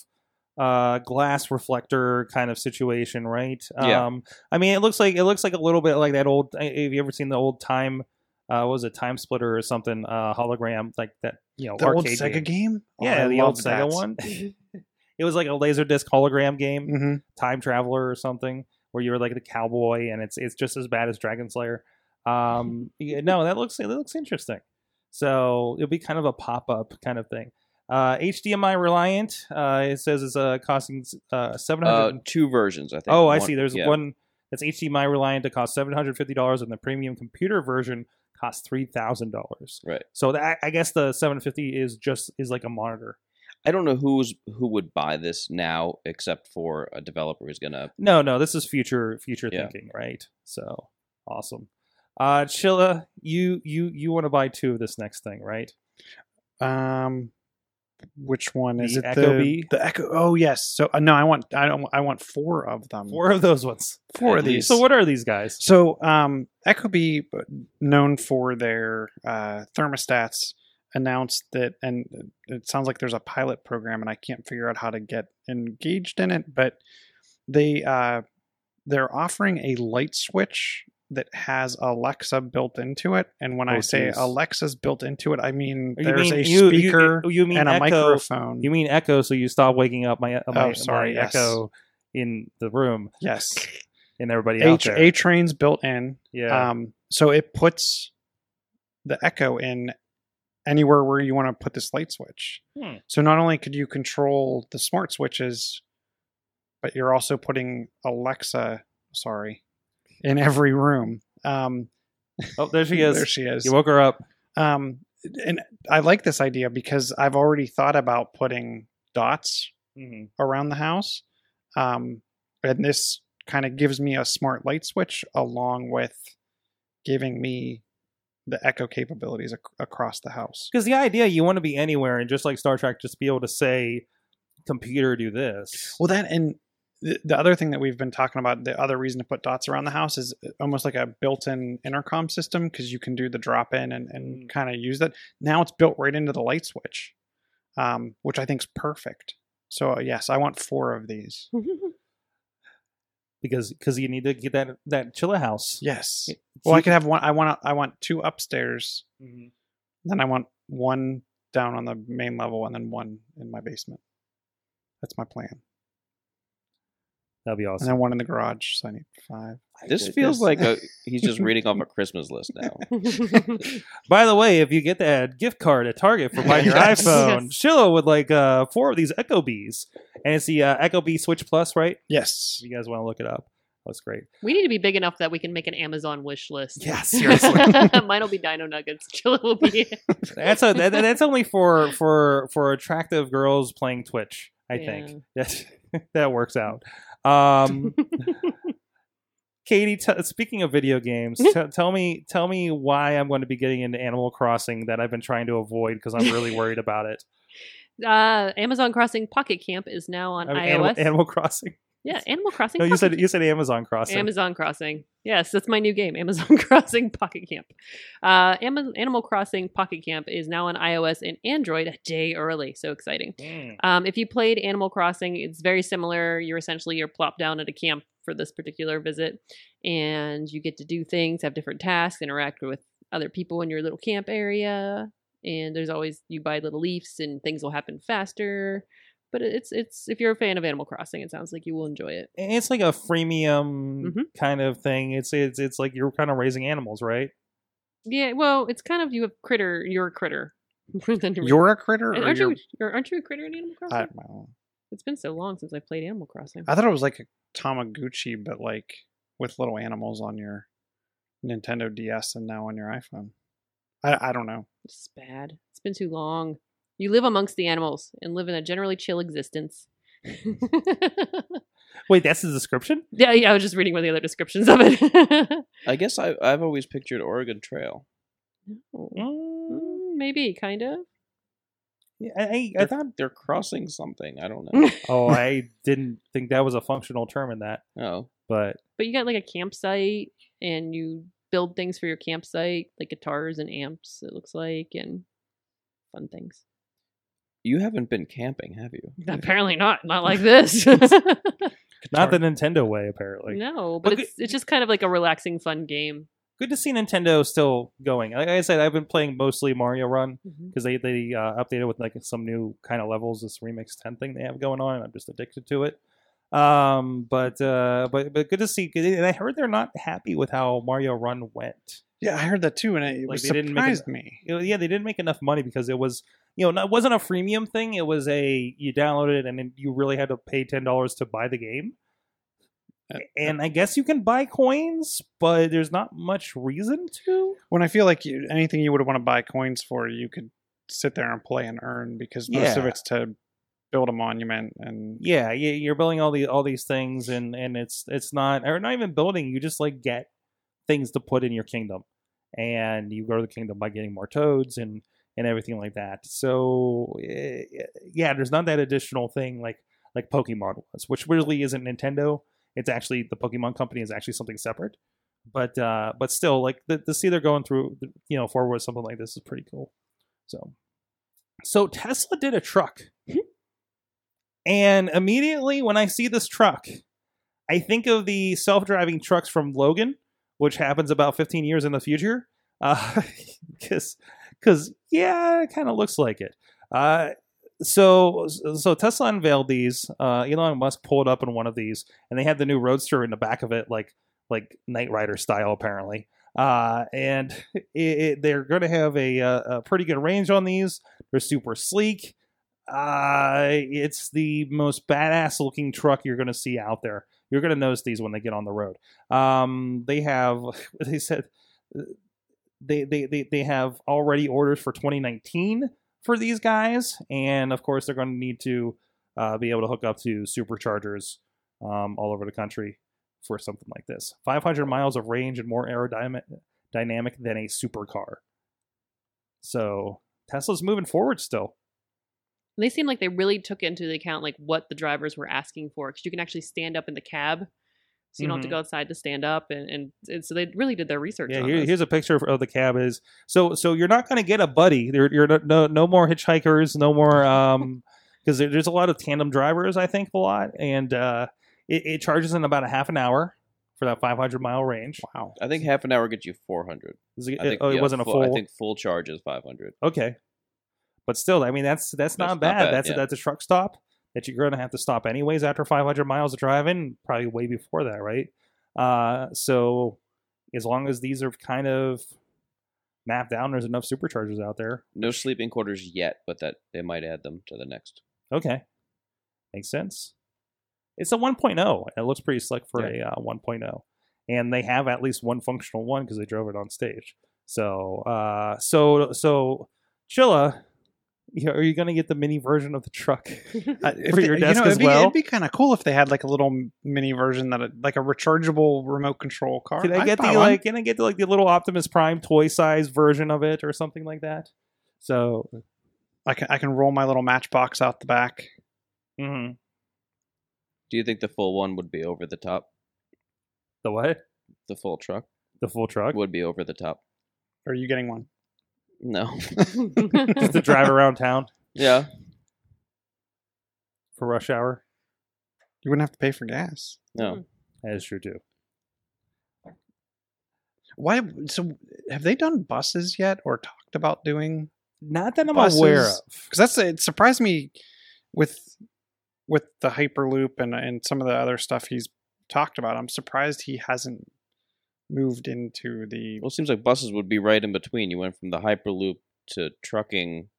[0.57, 3.63] uh, glass reflector kind of situation, right?
[3.81, 4.05] Yeah.
[4.05, 6.53] Um, I mean, it looks like it looks like a little bit like that old.
[6.59, 8.03] Have you ever seen the old time?
[8.51, 10.05] Uh, what was it Time Splitter or something?
[10.05, 11.35] Uh, hologram like that.
[11.57, 12.43] You know, The old arcade Sega game.
[12.43, 12.81] game?
[12.99, 13.87] Oh, Yeah, I the old loved Sega that.
[13.89, 14.15] one.
[15.19, 19.11] it was like a laser disc hologram game, hmm Time Traveler or something, where you
[19.11, 21.83] were like the cowboy, and it's it's just as bad as Dragon Slayer.
[22.25, 24.59] Um, yeah, no, that looks that looks interesting.
[25.11, 27.51] So it'll be kind of a pop up kind of thing.
[27.89, 29.47] Uh, HDMI reliant.
[29.49, 33.07] Uh, it says it's uh, costing uh, seven Uh, two versions, I think.
[33.13, 33.55] oh, I One- see.
[33.55, 33.87] There's yeah.
[33.87, 34.13] one
[34.51, 38.05] that's HDMI reliant to cost seven hundred fifty dollars, and the premium computer version
[38.39, 39.81] costs three thousand dollars.
[39.85, 40.03] Right.
[40.13, 43.17] So that, I guess the seven fifty is just is like a monitor.
[43.65, 47.91] I don't know who's who would buy this now, except for a developer who's gonna.
[47.97, 49.63] No, no, this is future future Yeah.
[49.63, 50.25] thinking, right?
[50.45, 50.89] So
[51.27, 51.67] awesome.
[52.19, 55.71] Uh Chilla, you you you want to buy two of this next thing, right?
[56.59, 57.31] Um,
[58.17, 59.05] which one is The it?
[59.05, 59.65] Echo the, Bee?
[59.69, 60.09] The Echo.
[60.11, 60.65] Oh yes.
[60.65, 63.09] So uh, no, I want I don't I want four of them.
[63.09, 63.99] Four of those ones.
[64.15, 64.67] Four of these.
[64.67, 65.57] So what are these guys?
[65.59, 67.25] So, um, Ecobee,
[67.81, 70.53] known for their uh, thermostats,
[70.93, 72.05] announced that, and
[72.47, 75.25] it sounds like there's a pilot program, and I can't figure out how to get
[75.49, 76.77] engaged in it, but
[77.47, 78.21] they uh,
[78.85, 83.27] they're offering a light switch that has Alexa built into it.
[83.41, 84.17] And when Oh, I say geez.
[84.17, 87.67] Alexa's built into it, I mean You there's mean- a you- speaker you mean and
[87.69, 88.61] a Echo- microphone.
[88.61, 91.35] You mean Echo, so you stop waking up my, my, Oh, sorry, my yes.
[91.35, 91.71] Echo
[92.13, 93.51] in the room yes,
[94.19, 94.97] and everybody out there.
[94.97, 96.17] A train's built in.
[96.31, 96.69] yeah.
[96.69, 98.11] Um, so it puts
[99.05, 99.91] the Echo in
[100.67, 102.61] anywhere where you want to put this light switch.
[102.79, 102.97] Hmm.
[103.07, 105.81] So not only could you control the smart switches,
[106.83, 109.63] but you're also putting Alexa, sorry,
[110.23, 111.21] in every room.
[111.45, 111.89] Um,
[112.57, 113.15] oh, there she is.
[113.15, 113.65] there she is.
[113.65, 114.19] you woke her up.
[114.57, 114.99] Um,
[115.45, 120.29] and I like this idea because I've already thought about putting dots Mhm.
[120.39, 121.23] around the house.
[121.75, 122.21] Um,
[122.63, 126.13] and this kind of gives me a smart light switch along with
[127.05, 127.81] giving me
[128.47, 130.69] the echo capabilities ac- across the house.
[130.71, 133.27] Because the idea you want to be anywhere and just like Star Trek, just be
[133.27, 134.05] able to say,
[134.65, 136.55] "Computer, do this." Well, that and
[137.01, 139.67] the, the other thing that we've been talking about, the other reason to put dots
[139.69, 143.37] around the house is almost like a built-in intercom system because you can do the
[143.37, 144.49] drop-in and, and Mm.
[144.49, 145.13] kind of use that.
[145.39, 147.13] Now it's built right into the light switch,
[147.77, 149.35] um, which I think is perfect.
[149.69, 151.49] So uh, yes, I want four of these.
[153.41, 155.79] because because you need to get that that Chilla house.
[155.81, 156.25] Yes.
[156.27, 156.33] So
[156.65, 157.21] Well, I you- could have one.
[157.23, 157.59] I want.
[157.63, 159.05] I want two upstairs.
[159.21, 159.51] Mhm.
[160.05, 161.21] Then I want one
[161.53, 164.01] down on the main level, and then one in my basement.
[165.01, 165.61] That's my plan.
[167.45, 167.87] That'd be awesome.
[167.87, 168.75] And then one in the garage.
[168.75, 169.55] So I need five.
[169.87, 172.77] This feels like a he's just reading off a Christmas list now.
[174.09, 177.01] By the way, if you get that gift card at Target for buying your Yes.
[177.03, 177.57] iPhone, Yes.
[177.57, 179.85] Chilla would like uh, four of these Ecobees,
[180.25, 181.97] and it's the uh, Ecobee Switch Plus, right?
[182.09, 182.59] Yes.
[182.61, 183.47] If you guys want to look it up,
[183.85, 184.23] that's great.
[184.43, 186.85] we need to be big enough that we can make an Amazon wish list.
[186.85, 187.53] Yeah, seriously.
[188.05, 189.07] Mine will be Dino Nuggets.
[189.15, 189.85] Chilla will be.
[190.35, 194.51] That's a that, that's only for for for attractive girls playing Twitch.
[194.69, 195.65] I think that
[196.13, 196.83] that works out.
[197.25, 197.93] Um,
[199.65, 203.47] Katie, t- speaking of video games, t- tell me tell me why I'm going to
[203.47, 206.79] be getting into Animal Crossing that I've been trying to avoid because I'm really worried
[206.79, 207.23] about it.
[208.01, 210.69] Uh, Amazon Crossing Pocket Camp is now on I mean, iOS.
[210.69, 211.73] Animal, Animal Crossing.
[212.03, 212.79] Yeah, Animal Crossing.
[212.79, 214.17] No, you said you said Amazon Crossing.
[214.17, 215.03] Amazon Crossing.
[215.25, 217.67] Yes, that's my new game, Amazon Crossing Pocket Camp.
[218.23, 222.73] Uh, Am- Animal Crossing Pocket Camp is now on iOS and Android a day early.
[222.73, 223.33] So exciting.
[223.37, 223.75] Mm.
[223.83, 226.39] Um, if you played Animal Crossing, it's very similar.
[226.39, 229.39] You're essentially you're plopped down at a camp for this particular visit,
[229.83, 232.79] and you get to do things, have different tasks, interact with
[233.11, 235.07] other people in your little camp area.
[235.43, 238.85] and there's always you buy little leaves and things will happen faster.
[239.31, 241.85] But it's it's if you're a fan of Animal Crossing, it sounds like you will
[241.85, 242.29] enjoy it.
[242.35, 244.23] It's like a freemium Mhm.
[244.37, 245.11] kind of thing.
[245.13, 247.29] It's it's it's like you're kind of raising animals, right?
[248.05, 249.83] Yeah, well, it's kind of you have critter.
[249.85, 250.53] You're a critter.
[251.07, 252.57] You're- You're a critter, And aren't you're, you?
[252.79, 253.97] you're- Aren't you a critter in Animal Crossing?
[253.97, 254.49] I, well,
[254.91, 256.63] it's been so long since I played Animal Crossing.
[256.67, 258.91] I thought it was like a Tamagotchi, but like
[259.37, 260.65] with little animals on your
[261.45, 263.29] Nintendo DS and now on your iPhone.
[264.03, 264.65] I, I don't know.
[264.85, 265.57] It's bad.
[265.71, 266.55] It's been too long.
[266.99, 269.87] You live amongst the animals and live in a generally chill existence.
[272.09, 273.03] Wait, that's the description.
[273.11, 273.49] yeah, yeah.
[273.49, 275.65] I was just reading one of the other descriptions of it.
[275.87, 278.05] I guess I, I've always pictured Oregon Trail.
[278.95, 280.99] Mm, Maybe, kind of.
[282.19, 283.05] Yeah, I, I, I They're, thought.
[283.17, 284.37] they're crossing something.
[284.43, 284.89] I don't know.
[285.09, 289.13] Oh, I didn't think that was a functional term in that, oh, but But you
[289.13, 290.31] got like a campsite
[290.61, 295.21] and you build things for your campsite, like guitars and amps, it looks like, and
[296.11, 296.65] fun things.
[297.63, 299.11] You haven't been camping, have you?
[299.27, 299.99] Apparently not.
[300.03, 300.85] Not like this.
[302.11, 303.07] not the Nintendo way.
[303.07, 306.27] Apparently, no, but But it's it's just kind of like a relaxing, fun game.
[306.59, 308.31] good to see Nintendo still going.
[308.31, 311.99] Like I said, I've been playing mostly Mario Run because they they uh, updated with
[311.99, 313.41] like some new kind of levels.
[313.41, 315.99] This remix ten thing they have going on, and I'm just addicted to it.
[316.51, 318.91] Um, but uh, but but good to see.
[318.95, 322.01] And I heard they're not happy with how Mario Run went.
[322.21, 324.39] Yeah, I heard that too, and it, Like, was they didn't make surprised me.
[324.45, 326.23] You yeah, they didn't make enough money because it was
[326.55, 327.93] you know it wasn't a freemium thing.
[327.93, 331.15] It was a you downloaded it and then you really had to pay ten dollars
[331.15, 331.93] to buy the game.
[333.13, 337.55] Uh, And I guess you can buy coins, but there's not much reason to.
[337.69, 340.51] When I feel like you, anything you would want to buy coins for, you could
[340.89, 342.89] sit there and play and earn because most of Yeah.
[342.89, 343.35] it's to
[343.91, 347.75] build a monument and yeah you- you're building all the all these things and and
[347.75, 350.27] it's it's not or not even building you just like get
[350.89, 352.03] things to put in your kingdom.
[352.57, 355.01] And you go to the kingdom by getting more toads and
[355.37, 356.25] and everything like that.
[356.25, 357.63] So eh,
[358.13, 359.77] yeah there's not that additional thing like
[360.15, 362.39] like pokemon was which really isn't nintendo.
[362.75, 364.97] It's actually the pokemon company is actually something separate.
[365.53, 367.97] But uh but still like the, to see they're going through
[368.27, 369.91] you know forward something like this is pretty cool.
[370.47, 370.73] So
[371.63, 373.01] so tesla did a truck.
[374.65, 376.85] And immediately when I see this truck,
[377.69, 380.15] I think of the self-driving trucks from Logan,
[380.59, 382.47] which happens about 15 years in the future.
[382.79, 383.21] Uh,
[383.79, 384.15] because,
[384.59, 386.55] because yeah, it kind of looks like it.
[386.93, 387.29] Uh,
[387.81, 388.45] so,
[388.75, 390.05] so Tesla unveiled these.
[390.19, 393.23] Uh, Elon Musk pulled up in one of these, and they had the new Roadster
[393.23, 394.13] in the back of it, like
[394.49, 396.27] like Knight Rider style, apparently.
[396.57, 400.65] Uh, and it, it, they're going to have a, a, a pretty good range on
[400.65, 400.99] these.
[401.31, 402.35] They're super sleek
[402.91, 407.73] uh it's the most badass looking truck you're going to see out there you're going
[407.73, 408.97] to notice these when they get on the road.
[409.29, 410.61] Um they have
[411.05, 411.45] they said
[412.81, 415.89] they they they, they have already orders for 2019
[416.23, 418.97] for these guys and of course they're going to need to
[419.37, 421.37] uh, be able to hook up to superchargers
[421.81, 422.99] um, all over the country
[423.41, 424.33] for something like this.
[424.43, 426.43] 500 miles of range and more aerodynamic
[427.39, 428.35] than a supercar.
[429.61, 431.75] So tesla's moving forward still
[432.79, 435.89] And they seem like they really took into account like what the drivers were asking
[435.93, 437.67] for because you can actually stand up in the cab,
[438.31, 438.71] so you don't have to Mhm.
[438.71, 441.51] go outside to stand up, and, and and so they really did their research.
[441.51, 442.95] Yeah, on here, here's a picture of- of the cab.
[442.95, 445.11] Is so so you're not going to get a buddy.
[445.11, 448.01] There, you're no, no no more hitchhikers, no more um
[448.45, 449.97] because there, there's a lot of tandem drivers.
[449.97, 451.47] I think a lot, and uh,
[451.89, 453.57] it, it charges in about a half an hour
[453.97, 455.19] for that 500 mile range.
[455.35, 455.53] wow.
[455.61, 457.17] I think half an hour gets you 400.
[457.35, 458.43] Is it, I think, oh, it yeah, wasn't a full, full.
[458.43, 459.93] I think full charge is 500.
[460.01, 460.35] okay,
[461.29, 462.77] but still, I mean that's that's, not, not bad.
[462.85, 463.15] bad, That's yeah.
[463.15, 463.97] that's a truck stop
[464.33, 467.17] that you're going to have to stop anyways after 500 miles of driving.
[467.23, 468.47] Probably way before that, right?
[468.97, 470.17] Uh, so
[470.73, 472.23] as long as these are kind of
[473.27, 475.03] mapped down, there's enough superchargers out there.
[475.13, 478.23] No sleeping quarters yet, but that they might add them to the next.
[478.51, 478.81] Okay.
[479.71, 480.33] Makes sense.
[481.15, 482.07] It's a 1.0.
[482.17, 484.01] It looks pretty slick for a uh, 1.0.
[484.47, 487.35] And they have at least one functional one because they drove it on stage.
[487.67, 489.89] So, uh, so, so,
[490.29, 490.81] Chilla,
[491.53, 493.47] you know, are you going to get the mini version of the truck?
[494.03, 495.21] Uh, For they- your you desk know, as it'd be, well?
[495.21, 498.15] It'd be kind of cool if they had like a little mini version that, like
[498.15, 500.01] a rechargeable remote control car.
[500.01, 500.55] Can I I'd get the one.
[500.55, 500.83] like?
[500.83, 503.91] Can I get the, like the little Optimus Prime toy size version of it or
[503.93, 504.69] something like that?
[505.19, 505.69] So,
[506.45, 508.63] I can I can roll my little matchbox out the back.
[509.39, 509.77] mhm.
[511.11, 512.89] Do you think the full one would be over the top?
[514.03, 514.37] the what?
[514.87, 515.45] The full truck
[515.81, 517.21] The full truck would be over the top.
[517.87, 518.45] Are you getting one?
[519.21, 519.57] No.
[519.77, 522.25] just to drive around town yeah.
[524.37, 525.03] for rush hour.
[526.03, 527.17] You wouldn't have to pay for gas.
[527.35, 527.65] No.
[528.03, 528.59] That is true too.
[531.17, 531.41] Why?
[531.67, 531.91] So
[532.29, 534.89] have they done buses yet, or talked about doing?
[535.21, 535.99] Not that I'm buses?
[535.99, 536.39] aware of.
[536.47, 537.91] because that's it surprised me
[538.53, 538.79] with
[539.67, 542.27] with the hyperloop and and some of the other stuff he's
[542.69, 544.45] talked about i'm surprised he hasn't
[545.29, 548.31] moved into the Well, it seems like buses would be right in between.
[548.31, 549.37] You went from the Hyperloop
[549.71, 550.69] to trucking,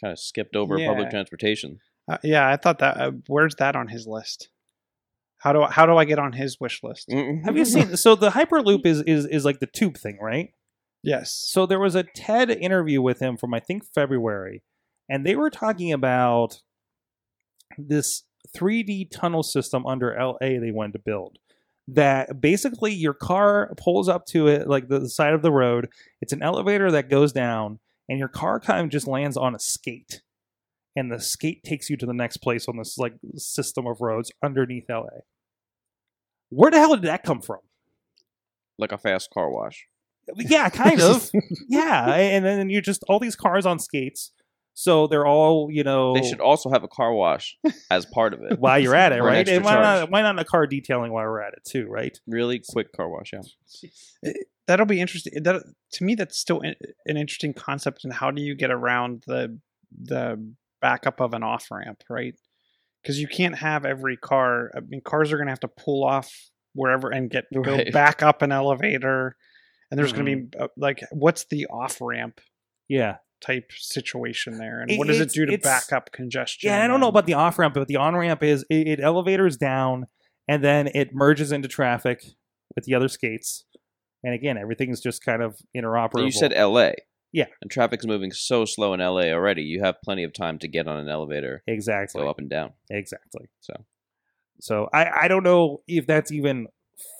[0.00, 0.88] kind of skipped over Yeah.
[0.88, 1.80] public transportation.
[2.08, 4.48] uh, yeah i thought that uh, where's that on his list
[5.38, 7.10] how do I, how do i get on his wish list
[7.44, 7.96] Have you seen?
[8.04, 10.50] So the Hyperloop is is is like the tube thing, right?
[11.02, 14.62] yes So there was a TED interview with him from I think February,
[15.08, 16.62] and they were talking about
[17.76, 18.22] this
[18.56, 21.38] 3D tunnel system under LA they wanted to build.
[21.88, 25.88] That basically your car pulls up to it like the, the side of the road.
[26.20, 27.78] It's an elevator that goes down,
[28.08, 30.22] and your car kind of just lands on a skate,
[30.96, 34.32] and the skate takes you to the next place on this like system of roads
[34.42, 35.04] underneath LA.
[36.48, 37.60] Where the hell did that come from?
[38.78, 39.86] Like a fast car wash.
[40.36, 41.30] Yeah, kind of.
[41.68, 44.32] yeah, and then you just all these cars on skates,
[44.78, 46.12] so they're all you know.
[46.12, 47.56] They should also have a car wash
[47.90, 48.58] as part of it.
[48.60, 49.48] while you're at it, right?
[49.48, 49.82] And why charge.
[49.82, 50.10] not?
[50.10, 52.16] Why not a car detailing while we're at it too, right?
[52.26, 54.32] Really quick car wash, yeah.
[54.66, 55.62] that'll be interesting that
[55.92, 59.58] to me that's still an interesting concept and how do you get around the
[59.98, 62.34] the backup of an off ramp right
[63.00, 66.04] because you can't have every car i mean cars are going to have to pull
[66.04, 69.36] off wherever and get go back up an elevator
[69.90, 72.40] and there's going to be uh, like what's the off ramp
[72.88, 76.70] Yeah, type situation there and It- what does it do to it's- back up congestion
[76.70, 76.82] yeah.
[76.84, 79.56] I don't know about the off ramp, but the on ramp is it, it elevators
[79.56, 80.06] down,
[80.48, 82.24] and then it merges into traffic
[82.74, 83.64] with the other skates,
[84.24, 86.24] and again, everything's just kind of interoperable.
[86.24, 86.94] You said L.A.
[87.32, 87.46] Yeah.
[87.60, 89.30] And traffic's moving so slow in L.A.
[89.32, 89.62] already.
[89.62, 92.72] You have plenty of time to get on an elevator, exactly, go up and down.
[92.90, 93.48] exactly.
[93.60, 93.74] So
[94.60, 96.68] So I I don't know if that's even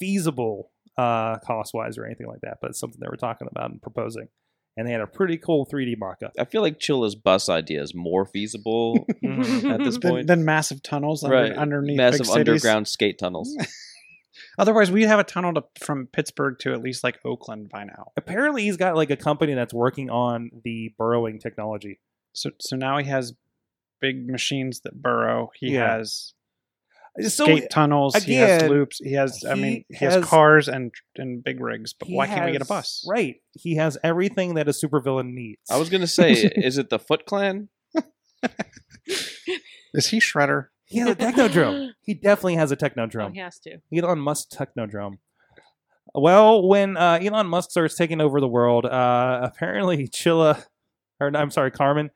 [0.01, 3.71] feasible uh cost wise or anything like that, but it's something they were talking about
[3.71, 4.29] and proposing.
[4.77, 6.33] And they had a pretty cool 3D mock-up.
[6.39, 10.27] I feel like Chilla's bus idea is more feasible at this then, point.
[10.27, 11.53] than massive tunnels under, right.
[11.53, 13.57] underneath massive big underground skate tunnels.
[14.59, 18.13] otherwise we'd have a tunnel to, from pittsburgh to at least like oakland by now
[18.19, 22.01] Apparently he's got like a company that's working on the burrowing technology.
[22.35, 23.33] So so now he has
[24.01, 25.51] big machines that burrow.
[25.59, 25.97] He Yeah.
[25.97, 26.35] has
[27.23, 28.15] So skate tunnels.
[28.17, 28.99] he has loops.
[29.03, 29.45] He has.
[29.49, 31.93] I mean, he has, has- cars and and big rigs.
[31.95, 33.05] But he why can't we get a bus?
[33.09, 33.37] Right.
[33.53, 35.61] He has everything that a supervillain needs.
[35.71, 37.69] I was gonna say, is it the Foot Clan?
[39.95, 40.67] Is he Shredder?
[40.85, 41.91] he has a technodrome.
[42.03, 43.33] He definitely has a Oh, technodrome.
[43.33, 43.79] he has to.
[43.93, 45.19] Elon Musk technodrome.
[46.15, 50.65] Well, when uh, Elon Musk starts taking over the world, uh, apparently Chilla,
[51.21, 52.11] or I'm sorry, Carmen,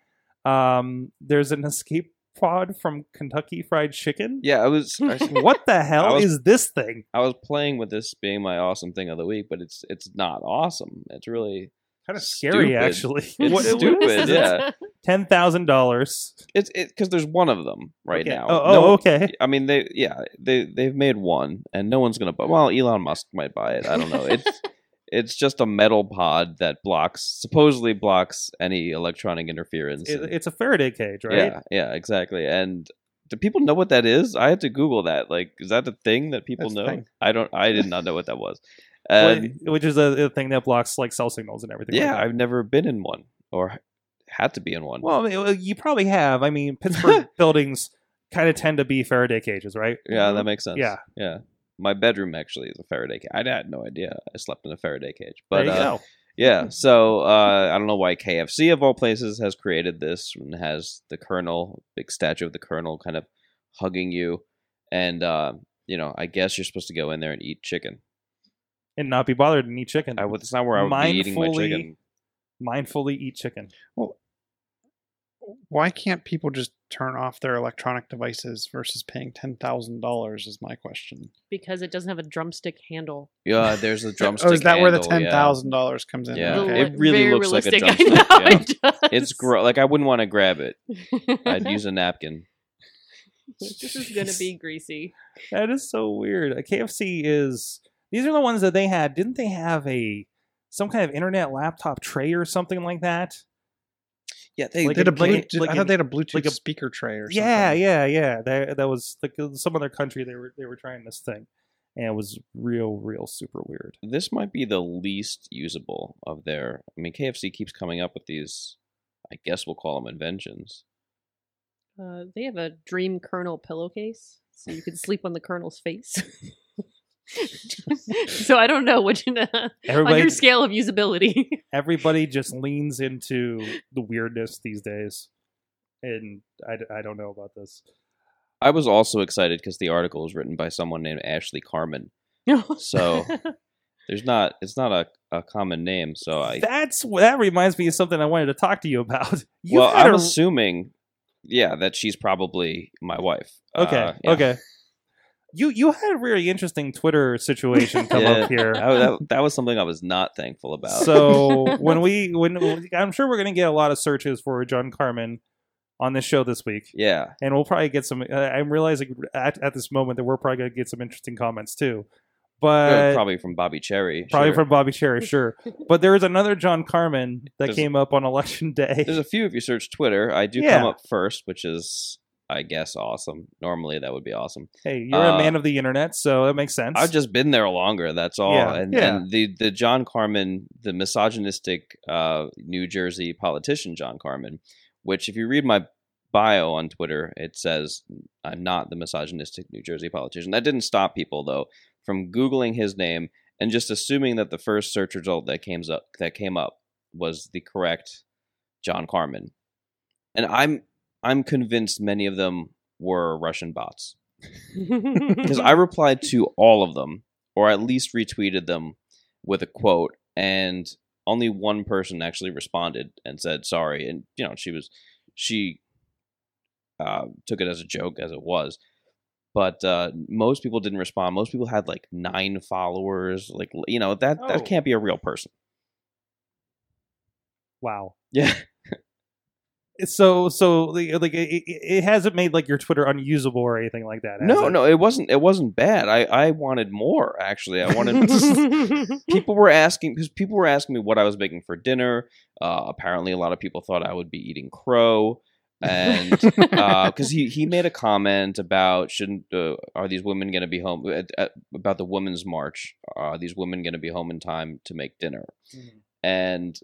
[0.44, 4.41] um, there's an escape pod from Kentucky Fried Chicken.
[4.43, 4.97] Yeah, I was.
[5.03, 7.05] I, What the hell was- is this thing?
[7.14, 10.09] I was playing with this being my awesome thing of the week, but it's it's
[10.14, 11.03] not awesome.
[11.11, 11.70] It's really
[12.07, 12.82] Kind of scary, Stupid.
[12.82, 13.22] actually.
[13.38, 14.70] It's What- stupid, yeah.
[15.05, 16.34] Ten thousand dollars.
[16.55, 18.36] it's it because there's one of them right Okay.
[18.36, 18.47] now.
[18.49, 19.28] Oh, oh, No- okay.
[19.41, 22.47] I mean, they yeah they they've made one, and no one's gonna buy.
[22.47, 23.86] Well, Elon Musk might buy it.
[23.86, 24.24] I don't know.
[24.24, 24.45] It's
[25.11, 30.08] it's just a metal pod that blocks supposedly blocks any electronic interference.
[30.08, 31.36] It- and- it's a Faraday cage, right?
[31.36, 32.46] Yeah, yeah, exactly.
[32.46, 32.86] And
[33.28, 34.34] do people know what that is?
[34.34, 35.30] I had to Google that.
[35.30, 37.04] Like, is that a thing that people That's know?
[37.20, 37.52] I don't.
[37.54, 38.61] I did not know what that was.
[39.11, 41.96] Well, which is a, a thing that blocks like cell signals and everything.
[41.96, 42.24] yeah, like.
[42.26, 43.80] I've never been in one or
[44.28, 45.00] had to be in one.
[45.00, 46.44] Well, I mean, well, you probably have.
[46.44, 47.90] I mean, Pittsburgh buildings
[48.32, 49.96] kind of tend to be Faraday cages, right?
[50.08, 50.78] yeah, that makes sense.
[50.78, 50.98] Yeah.
[51.16, 51.38] yeah.
[51.80, 53.30] My bedroom actually is a Faraday cage.
[53.32, 56.00] I had no idea I slept in a Faraday cage, but there you uh, go.
[56.36, 56.68] yeah.
[56.68, 61.02] So uh, I don't know why KFC of all places has created this and has
[61.08, 63.24] the Colonel, big statue of the Colonel, kind of
[63.78, 64.44] hugging you,
[64.92, 65.54] and uh,
[65.86, 68.00] you know, I guess you're supposed to go in there and eat chicken.
[68.96, 70.18] And not be bothered and eat chicken.
[70.18, 70.26] I.
[70.26, 71.96] That's not where I would be eating my chicken.
[72.62, 73.70] Mindfully eat chicken.
[75.68, 80.46] Why can't people just turn off their electronic devices versus paying ten thousand dollars?
[80.46, 81.30] Is my question.
[81.51, 83.30] because it doesn't have a drumstick handle.
[83.44, 84.48] Yeah, there's a drumstick.
[84.51, 85.78] oh, is that where the ten thousand yeah.
[85.78, 86.36] dollars comes in?
[86.36, 86.59] Yeah.
[86.59, 86.80] Okay.
[86.82, 88.61] It really very looks like a drumstick, I know yeah.
[88.61, 88.94] it does.
[89.12, 89.64] It's gross.
[89.64, 90.76] Like I wouldn't want to grab it.
[91.46, 92.44] I'd use a napkin.
[93.61, 95.14] this is gonna be greasy.
[95.51, 96.53] That is so weird.
[96.53, 97.80] Uh, a KFC is.
[98.12, 99.14] These are the ones that they had.
[99.14, 100.26] Didn't they have a
[100.70, 103.34] some kind of internet laptop tray or something like that?
[104.61, 106.00] Yeah, they Like They had a a- like Bluetooth, like I thought an- they had
[106.02, 107.42] a Bluetooth like a- speaker tray or something.
[107.42, 108.42] Yeah, yeah, yeah.
[108.42, 111.46] That that was like uh, some other country they were they were trying this thing,
[111.96, 113.96] and it was real, real super weird.
[114.02, 116.82] this might be the least usable of their.
[116.96, 118.76] I mean, KFC keeps coming up with these.
[119.32, 120.84] I guess we'll call them inventions.
[121.98, 126.14] Uh, they have a dream Colonel pillowcase, so you can sleep on the Colonel's face.
[128.28, 129.38] so I don't know which on
[129.86, 131.48] Everybody, your scale of usability.
[131.72, 133.58] everybody just leans into
[133.92, 135.28] the weirdness these days,
[136.02, 137.82] and I, I don't know about this.
[138.60, 142.10] I was also excited because the article was written by someone named Ashley Carmen.
[142.78, 143.24] So
[144.08, 146.14] there's not it's not a, a common name.
[146.16, 149.44] So I That's that reminds me of something I wanted to talk to you about.
[149.62, 150.90] You well I'm a- assuming
[151.44, 153.50] yeah that she's probably my wife.
[153.76, 154.30] okay, Uh, yeah.
[154.32, 154.56] okay.
[155.55, 158.30] You you had a really interesting Twitter situation come Yeah.
[158.30, 158.72] up here.
[158.74, 161.03] That, that, that was something I was not thankful about.
[161.05, 164.64] So when we when I'm sure we're going to get a lot of searches for
[164.64, 165.40] John Carmen
[165.98, 168.22] on this show this week, yeah, and we'll probably get some.
[168.22, 171.36] Uh, I'm realizing at, at this moment that we're probably going to get some interesting
[171.36, 172.07] comments too.
[172.62, 174.26] But probably from Bobby Cherry.
[174.30, 174.55] Probably sure.
[174.55, 175.57] from Bobby Cherry, sure.
[175.88, 179.03] But there is another John Carmen that There's- came up on election day.
[179.07, 180.30] There's a few if you search Twitter.
[180.30, 180.78] I do Yeah.
[180.80, 182.18] come up first, which is
[182.51, 183.48] I guess awesome.
[183.61, 184.68] Normally that would be awesome.
[184.84, 186.94] Hey, you're a Uh, man of the internet, so it makes sense.
[186.98, 188.12] I've just been there longer.
[188.12, 188.55] That's all.
[188.55, 189.16] Yeah, and, yeah.
[189.16, 194.59] and the the John Carmen, the misogynistic uh, New Jersey politician John Carmen,
[195.03, 195.86] which if you read my
[196.32, 198.03] bio on Twitter, it says
[198.44, 200.51] I'm not the misogynistic New Jersey politician.
[200.51, 201.66] That didn't stop people though
[202.05, 203.28] from googling his name
[203.61, 206.78] and just assuming that the first search result that came up that came up
[207.12, 208.24] was the correct
[208.84, 209.51] John Carmen.
[210.34, 210.82] And I'm
[211.22, 214.16] I'm convinced many of them were Russian bots
[214.74, 217.22] because I replied to all of them,
[217.54, 218.94] or at least retweeted them
[219.44, 220.86] with a quote, and
[221.26, 224.08] only one person actually responded and said sorry.
[224.08, 224.88] And you know, she was
[225.34, 225.80] she
[226.98, 228.78] uh, took it as a joke as it was,
[229.54, 231.34] but uh, most people didn't respond.
[231.34, 233.50] Most people had like nine followers.
[233.52, 234.48] Like you know that Oh.
[234.48, 235.52] that can't be a real person.
[237.80, 238.14] wow.
[238.32, 238.52] Yeah,
[240.09, 244.05] So, so like, like it, it- it hasn't made like your Twitter unusable or anything
[244.05, 244.40] like that.
[244.40, 244.70] no, it?
[244.70, 245.30] no, it wasn't.
[245.30, 246.09] It wasn't bad.
[246.09, 247.40] I I wanted more.
[247.40, 248.28] Actually, I wanted.
[249.30, 252.28] people were asking because people were asking me what I was making for dinner.
[252.61, 255.40] Uh, apparently, a lot of people thought I would be eating crow,
[255.82, 260.68] and because he he made a comment about shouldn't uh, are these women going to
[260.68, 262.94] be home at, at, about the women's march?
[263.16, 265.46] Are these women going to be home in time to make dinner?
[265.76, 265.90] Mhm.
[266.22, 266.78] And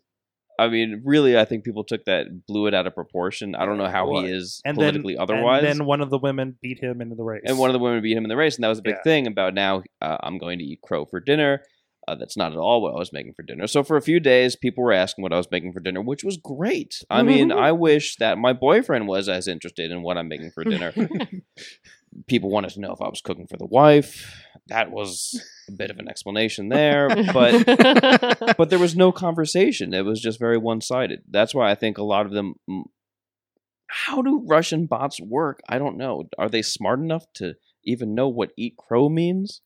[0.58, 3.54] I mean, really, I think people took that blew it out of proportion.
[3.54, 5.64] I don't know how Well, he is and politically then, otherwise.
[5.64, 7.42] And then one of the women beat him into the race.
[7.44, 8.96] and one of the women beat him in the race, and that was a big
[8.96, 9.02] Yeah.
[9.02, 11.62] thing about now uh, I'm going to eat crow for dinner.
[12.08, 13.66] Uh, that's not at all what I was making for dinner.
[13.66, 16.22] So for a few days, people were asking what I was making for dinner, which
[16.22, 17.02] was great.
[17.10, 20.62] I mean, I wish that my boyfriend was as interested in what I'm making for
[20.62, 20.94] dinner.
[22.28, 24.32] people wanted to know if I was cooking for the wife.
[24.68, 27.64] That was a bit of an explanation there, but
[28.56, 29.94] but there was no conversation.
[29.94, 31.22] It was just very one sided.
[31.28, 32.54] That's why I think a lot of them.
[33.88, 35.60] How do Russian bots work?
[35.68, 36.28] I don't know.
[36.38, 37.54] Are they smart enough to
[37.84, 39.62] even know what "eat crow" means?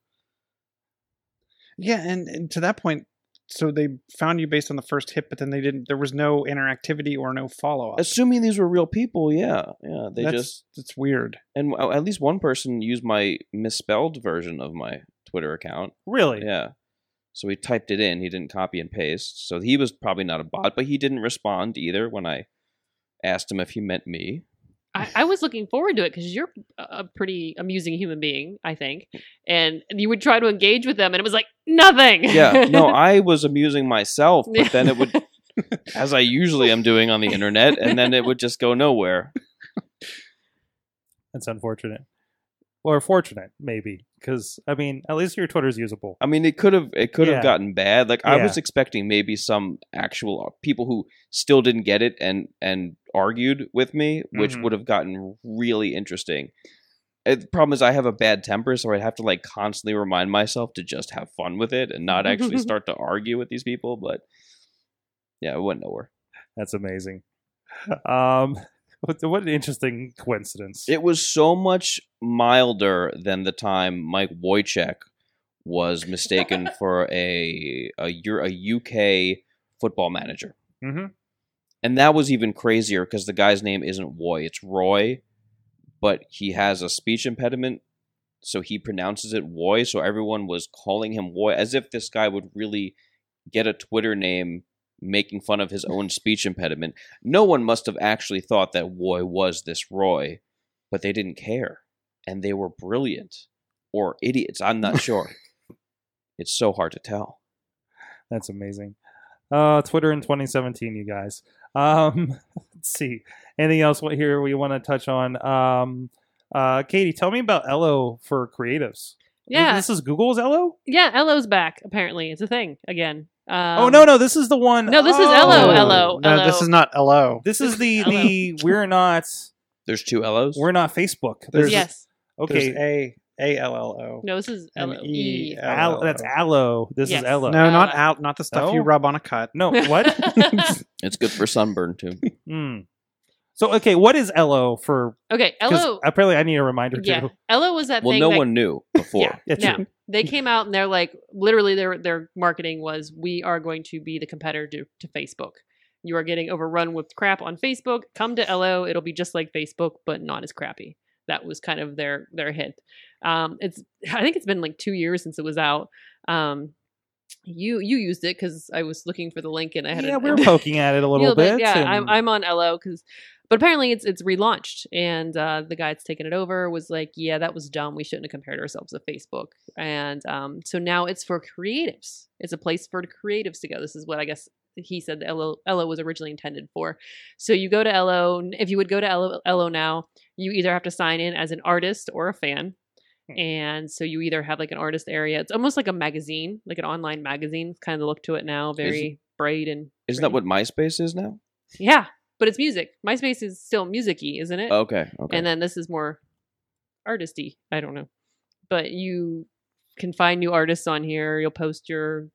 [1.78, 3.06] Yeah, and, and to that point,
[3.50, 3.88] so they
[4.18, 5.88] found you based on the first hit, but then they didn't.
[5.88, 8.00] There was no interactivity or no follow up.
[8.00, 10.08] Assuming these were real people, yeah, yeah.
[10.14, 11.38] They that's, just it's weird.
[11.54, 15.92] and uh, at least one person used my misspelled version of my Twitter account.
[16.06, 16.68] really, Yeah.
[17.32, 18.20] So he typed it in.
[18.20, 19.46] He didn't copy and paste.
[19.48, 22.46] So he was probably not a bot, but he didn't respond either when I
[23.24, 24.42] asked him if he meant me.
[24.94, 28.74] I, I was looking forward to it because you're a pretty amusing human being, I
[28.74, 29.20] think, mm.
[29.46, 32.24] and you would try to engage with them, and it was like nothing.
[32.24, 32.66] Yeah.
[32.68, 35.12] No, I was amusing myself, but then it would,
[35.94, 39.32] as I usually am doing on the internet, and then it would just go nowhere.
[41.32, 42.02] that's unfortunate,
[42.82, 46.16] or fortunate maybe, because I mean, at least your Twitter's usable.
[46.20, 47.34] I mean, it could have it could Yeah.
[47.34, 48.08] have gotten bad.
[48.08, 48.42] Like I Yeah.
[48.44, 53.68] was expecting maybe some actual uh, people who still didn't get it and and argued
[53.72, 54.62] with me, which Mhm.
[54.62, 56.50] would have gotten really interesting.
[57.26, 59.94] Uh, The problem is I have a bad temper, so I'd have to like constantly
[59.94, 63.48] remind myself to just have fun with it and not actually start to argue with
[63.50, 63.96] these people.
[63.98, 64.22] But
[65.40, 66.10] yeah, it went nowhere.
[66.56, 67.22] That's amazing.
[68.06, 68.56] Um,
[69.00, 70.84] what, what an interesting coincidence.
[70.88, 74.96] It was so much milder than the time Mike Wojcik
[75.64, 79.38] was mistaken for a a, a UK
[79.80, 80.54] football manager.
[80.82, 81.06] hmm
[81.82, 85.22] And that was even crazier because the guy's name isn't Roy, it's Roy,
[86.00, 87.82] but he has a speech impediment,
[88.42, 89.86] so he pronounces it Woy.
[89.86, 92.94] So everyone was calling him Woy as if this guy would really
[93.50, 94.64] get a Twitter name
[95.00, 96.94] making fun of his own speech impediment.
[97.22, 100.40] No one must have actually thought that Roy was this Roy,
[100.90, 101.80] but they didn't care.
[102.26, 103.46] And they were brilliant
[103.92, 104.60] or idiots.
[104.60, 105.30] I'm not sure.
[106.38, 107.40] it's so hard to tell.
[108.30, 108.94] That's amazing.
[109.50, 111.42] Uh, Twitter in 2017, you guys.
[111.74, 112.38] Um,
[112.74, 113.22] let's see.
[113.58, 115.44] Anything else here we want to touch on?
[115.44, 116.10] Um,
[116.54, 119.14] uh, Katie, tell me about Ello for creatives.
[119.46, 119.74] Yeah.
[119.74, 120.76] This is Google's Ello?
[120.86, 121.80] Yeah, Ello's back.
[121.84, 123.26] Apparently, it's a thing again.
[123.50, 124.16] Um, oh, no, no.
[124.16, 124.86] This is the one.
[124.86, 125.32] no, this is oh.
[125.32, 126.18] Ello, Ello.
[126.22, 127.40] No, this is not LO.
[127.44, 128.10] This is the, Ello.
[128.10, 129.24] the we're not
[129.86, 130.56] There's two Ellos.
[130.56, 131.42] we're not Facebook.
[131.52, 132.06] There's- Yes.
[132.38, 132.72] okay.
[132.72, 134.20] There's A A L L O.
[134.22, 135.58] No, this is And L E E.
[135.60, 136.90] L- that's Allo.
[136.94, 137.22] This Yes.
[137.22, 137.50] is Ello.
[137.50, 138.20] No, not Uh, out.
[138.22, 138.74] Not the stuff no?
[138.74, 139.50] you rub on a cut.
[139.54, 140.06] No, what?
[141.02, 142.12] It's good for sunburn too.
[142.46, 142.78] Hmm.
[143.60, 145.18] So okay, what is Ello for?
[145.30, 146.00] Okay, 'cause Ello.
[146.02, 147.30] Apparently, I need a reminder Yeah, too.
[147.46, 148.20] Ello was that well, thing.
[148.20, 149.20] no that, one knew before.
[149.20, 149.74] Yeah, It's no.
[149.74, 149.86] true.
[150.08, 154.00] They came out and they're like, literally, their their marketing was, "We are going to
[154.00, 155.50] be the competitor to, to Facebook.
[156.02, 158.04] You are getting overrun with crap on Facebook.
[158.14, 158.86] Come to Ello.
[158.86, 160.96] It'll be just like Facebook, but not as crappy."
[161.28, 162.76] That was kind of their their hint.
[163.22, 165.88] Um, it's I think it's been like two years since it was out.
[166.28, 166.70] Um,
[167.44, 170.16] you you used it because I was looking for the link and I had Yeah,
[170.16, 171.60] a, we were poking at it a little Little bit.
[171.60, 173.04] Yeah, and- I'm I'm on Ello because,
[173.50, 177.10] but apparently it's it's relaunched, and uh, the guy that's taking it over was like,
[177.16, 177.96] yeah, that was dumb.
[177.96, 182.28] We shouldn't have compared ourselves to Facebook, and um, so now it's for creatives.
[182.38, 183.80] It's a place for creatives to go.
[183.80, 186.96] This is what I guess he said the Ello, Ello was originally intended for.
[187.38, 188.40] So you go to Ello.
[188.52, 191.50] If you would go to Ello, Ello now, you either have to sign in as
[191.50, 192.74] an artist or a fan.
[193.28, 193.38] Hmm.
[193.38, 195.40] And so you either have like an artist area.
[195.40, 197.74] It's almost like a magazine, like an online magazine.
[197.84, 201.14] Kind of the look to it now, very bright and Isn't that what MySpace is
[201.14, 201.38] now?
[201.78, 202.06] yeah,
[202.40, 202.90] but it's music.
[203.06, 204.72] MySpace is still musicy, isn't it?
[204.72, 205.08] Okay.
[205.20, 205.36] Okay.
[205.36, 206.18] And then this is more
[207.06, 207.56] artisty.
[207.70, 208.08] I don't know,
[208.68, 209.46] but you
[209.98, 211.38] can find new artists on here.
[211.38, 212.28] You'll post your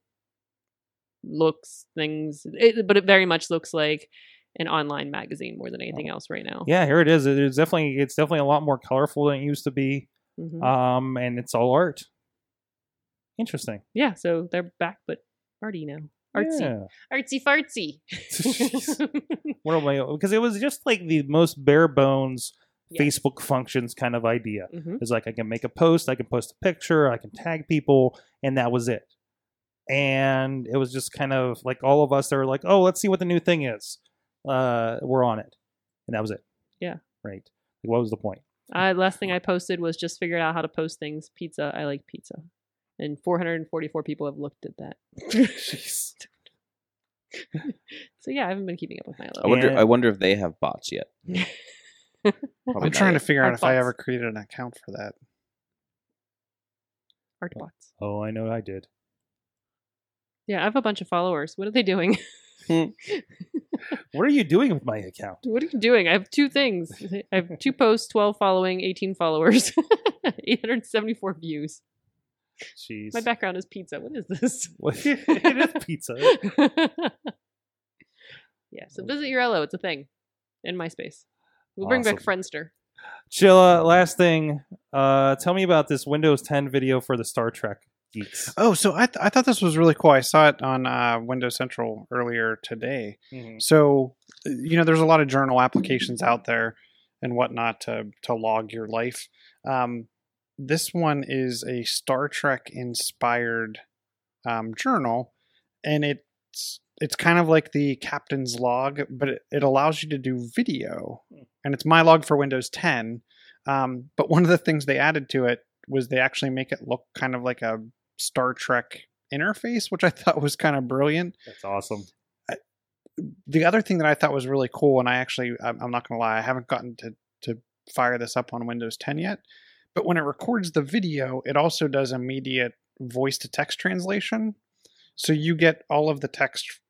[1.23, 4.07] looks, things, it, but it very much looks like
[4.57, 6.63] an online magazine more than anything else right now.
[6.67, 7.25] yeah, here it is.
[7.25, 10.07] It's definitely it's definitely a lot more colorful than it used to be.
[10.39, 10.63] Mhm.
[10.63, 12.03] Um, and it's all art.
[13.37, 13.81] Interesting.
[13.93, 14.13] yeah.
[14.13, 15.17] So they're back, but
[15.61, 15.97] arty now,
[16.35, 16.87] artsy, Yeah.
[17.13, 17.99] artsy fartsy.
[19.63, 19.99] What am I?
[20.11, 22.53] Because it was just like the most bare bones
[22.89, 23.01] Yeah.
[23.01, 24.67] Facebook functions kind of idea.
[24.73, 24.99] Mhm.
[25.01, 27.67] It's like I can make a post, I can post a picture, I can tag
[27.67, 29.03] people, and that was it.
[29.89, 32.99] And it was just kind of like all of us that were like, oh, let's
[33.01, 33.99] see what the new thing is.
[34.47, 35.55] Uh, we're on it,
[36.07, 36.43] and that was it.
[36.79, 36.97] Yeah.
[37.23, 37.43] Right.
[37.83, 38.41] Like, what was the point?
[38.73, 41.29] Uh, last thing I posted was just figured out how to post things.
[41.35, 41.71] Pizza.
[41.75, 42.35] I like pizza.
[42.97, 44.95] And 444 people have looked at that.
[45.31, 46.13] Jeez.
[48.19, 49.71] so yeah, I haven't been keeping up with my I wonder.
[49.71, 49.79] Yeah.
[49.79, 51.07] I wonder if they have bots yet.
[52.25, 52.33] I'm
[52.67, 53.21] not trying to yet.
[53.21, 55.13] figure out Art if I ever created an account for that.
[57.41, 57.93] Art bots.
[58.01, 58.87] Oh, I know I did.
[60.47, 61.53] Yeah, I have a bunch of followers.
[61.55, 62.17] What are they doing?
[62.67, 62.85] Hmm.
[64.13, 65.37] What are you doing with my account?
[65.43, 66.07] what are you doing?
[66.07, 66.89] I have two things.
[67.31, 69.71] I have two posts, 12 following, 18 followers,
[70.25, 71.81] 874 views.
[72.77, 73.13] Jeez.
[73.13, 73.99] My background is pizza.
[73.99, 74.69] What is this?
[75.05, 76.15] it is pizza.
[78.71, 79.61] yeah, so visit your Ello.
[79.63, 80.07] It's a thing
[80.63, 81.25] in MySpace.
[81.75, 82.41] We'll bring back Awesome.
[82.41, 82.69] Friendster.
[83.31, 84.61] Chilla, last thing.
[84.93, 87.77] Uh, tell me about this Windows 10 video for the Star Trek
[88.13, 88.53] geeks.
[88.57, 90.11] Oh, so I, th- I thought this was really cool.
[90.11, 93.17] I saw it on uh, Windows Central earlier today.
[93.59, 94.15] So,
[94.47, 96.75] uh, you know, there's a lot of journal applications out there
[97.21, 99.27] and whatnot to to log your life.
[99.69, 100.07] Um,
[100.57, 103.79] this one is a Star Trek inspired
[104.47, 105.33] um, journal,
[105.83, 110.17] and it's it's kind of like the captain's log, but it, it allows you to
[110.17, 111.23] do video,
[111.63, 113.21] and it's my log for Windows 10.
[113.67, 116.87] Um, but one of the things they added to it was they actually make it
[116.87, 117.79] look kind of like a
[118.17, 119.01] Star Trek
[119.33, 122.05] interface, which I thought was kind of brilliant That's awesome.
[123.47, 126.07] the other thing that I thought was really cool, and I actually, I'm I'm not
[126.07, 127.57] going to lie, I haven't gotten to, to
[127.93, 129.39] fire this up on Windows 10 yet,
[129.95, 134.55] but when it records the video, it also does immediate voice to text translation.
[135.15, 136.81] So you get all of the text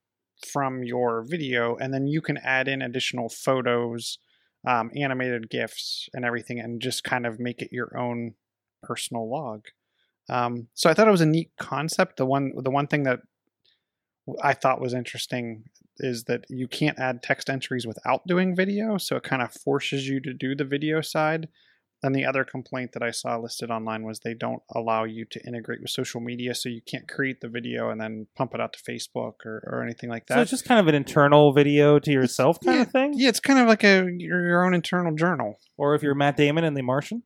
[0.52, 4.18] from your video, and then you can add in additional photos,
[4.68, 8.34] um, animated GIFs, and everything, and just kind of make it your own
[8.82, 9.66] personal log.
[10.28, 12.18] Um, so I thought it was a neat concept.
[12.18, 13.20] The one, the one thing that
[14.42, 15.66] I thought was interesting
[15.98, 20.08] is that you can't add text entries without doing video, so it kind of forces
[20.08, 21.48] you to do the video side.
[22.04, 25.40] And the other complaint that I saw listed online was they don't allow you to
[25.48, 28.74] integrate with social media, so you can't create the video and then pump it out
[28.74, 30.36] to Facebook or, or anything like that.
[30.36, 33.14] So it's just kind of an internal video to yourself kind of thing?
[33.16, 35.60] yeah, it's kind of like a your, your own internal journal.
[35.78, 37.24] Or if you're Matt Damon in The Martian?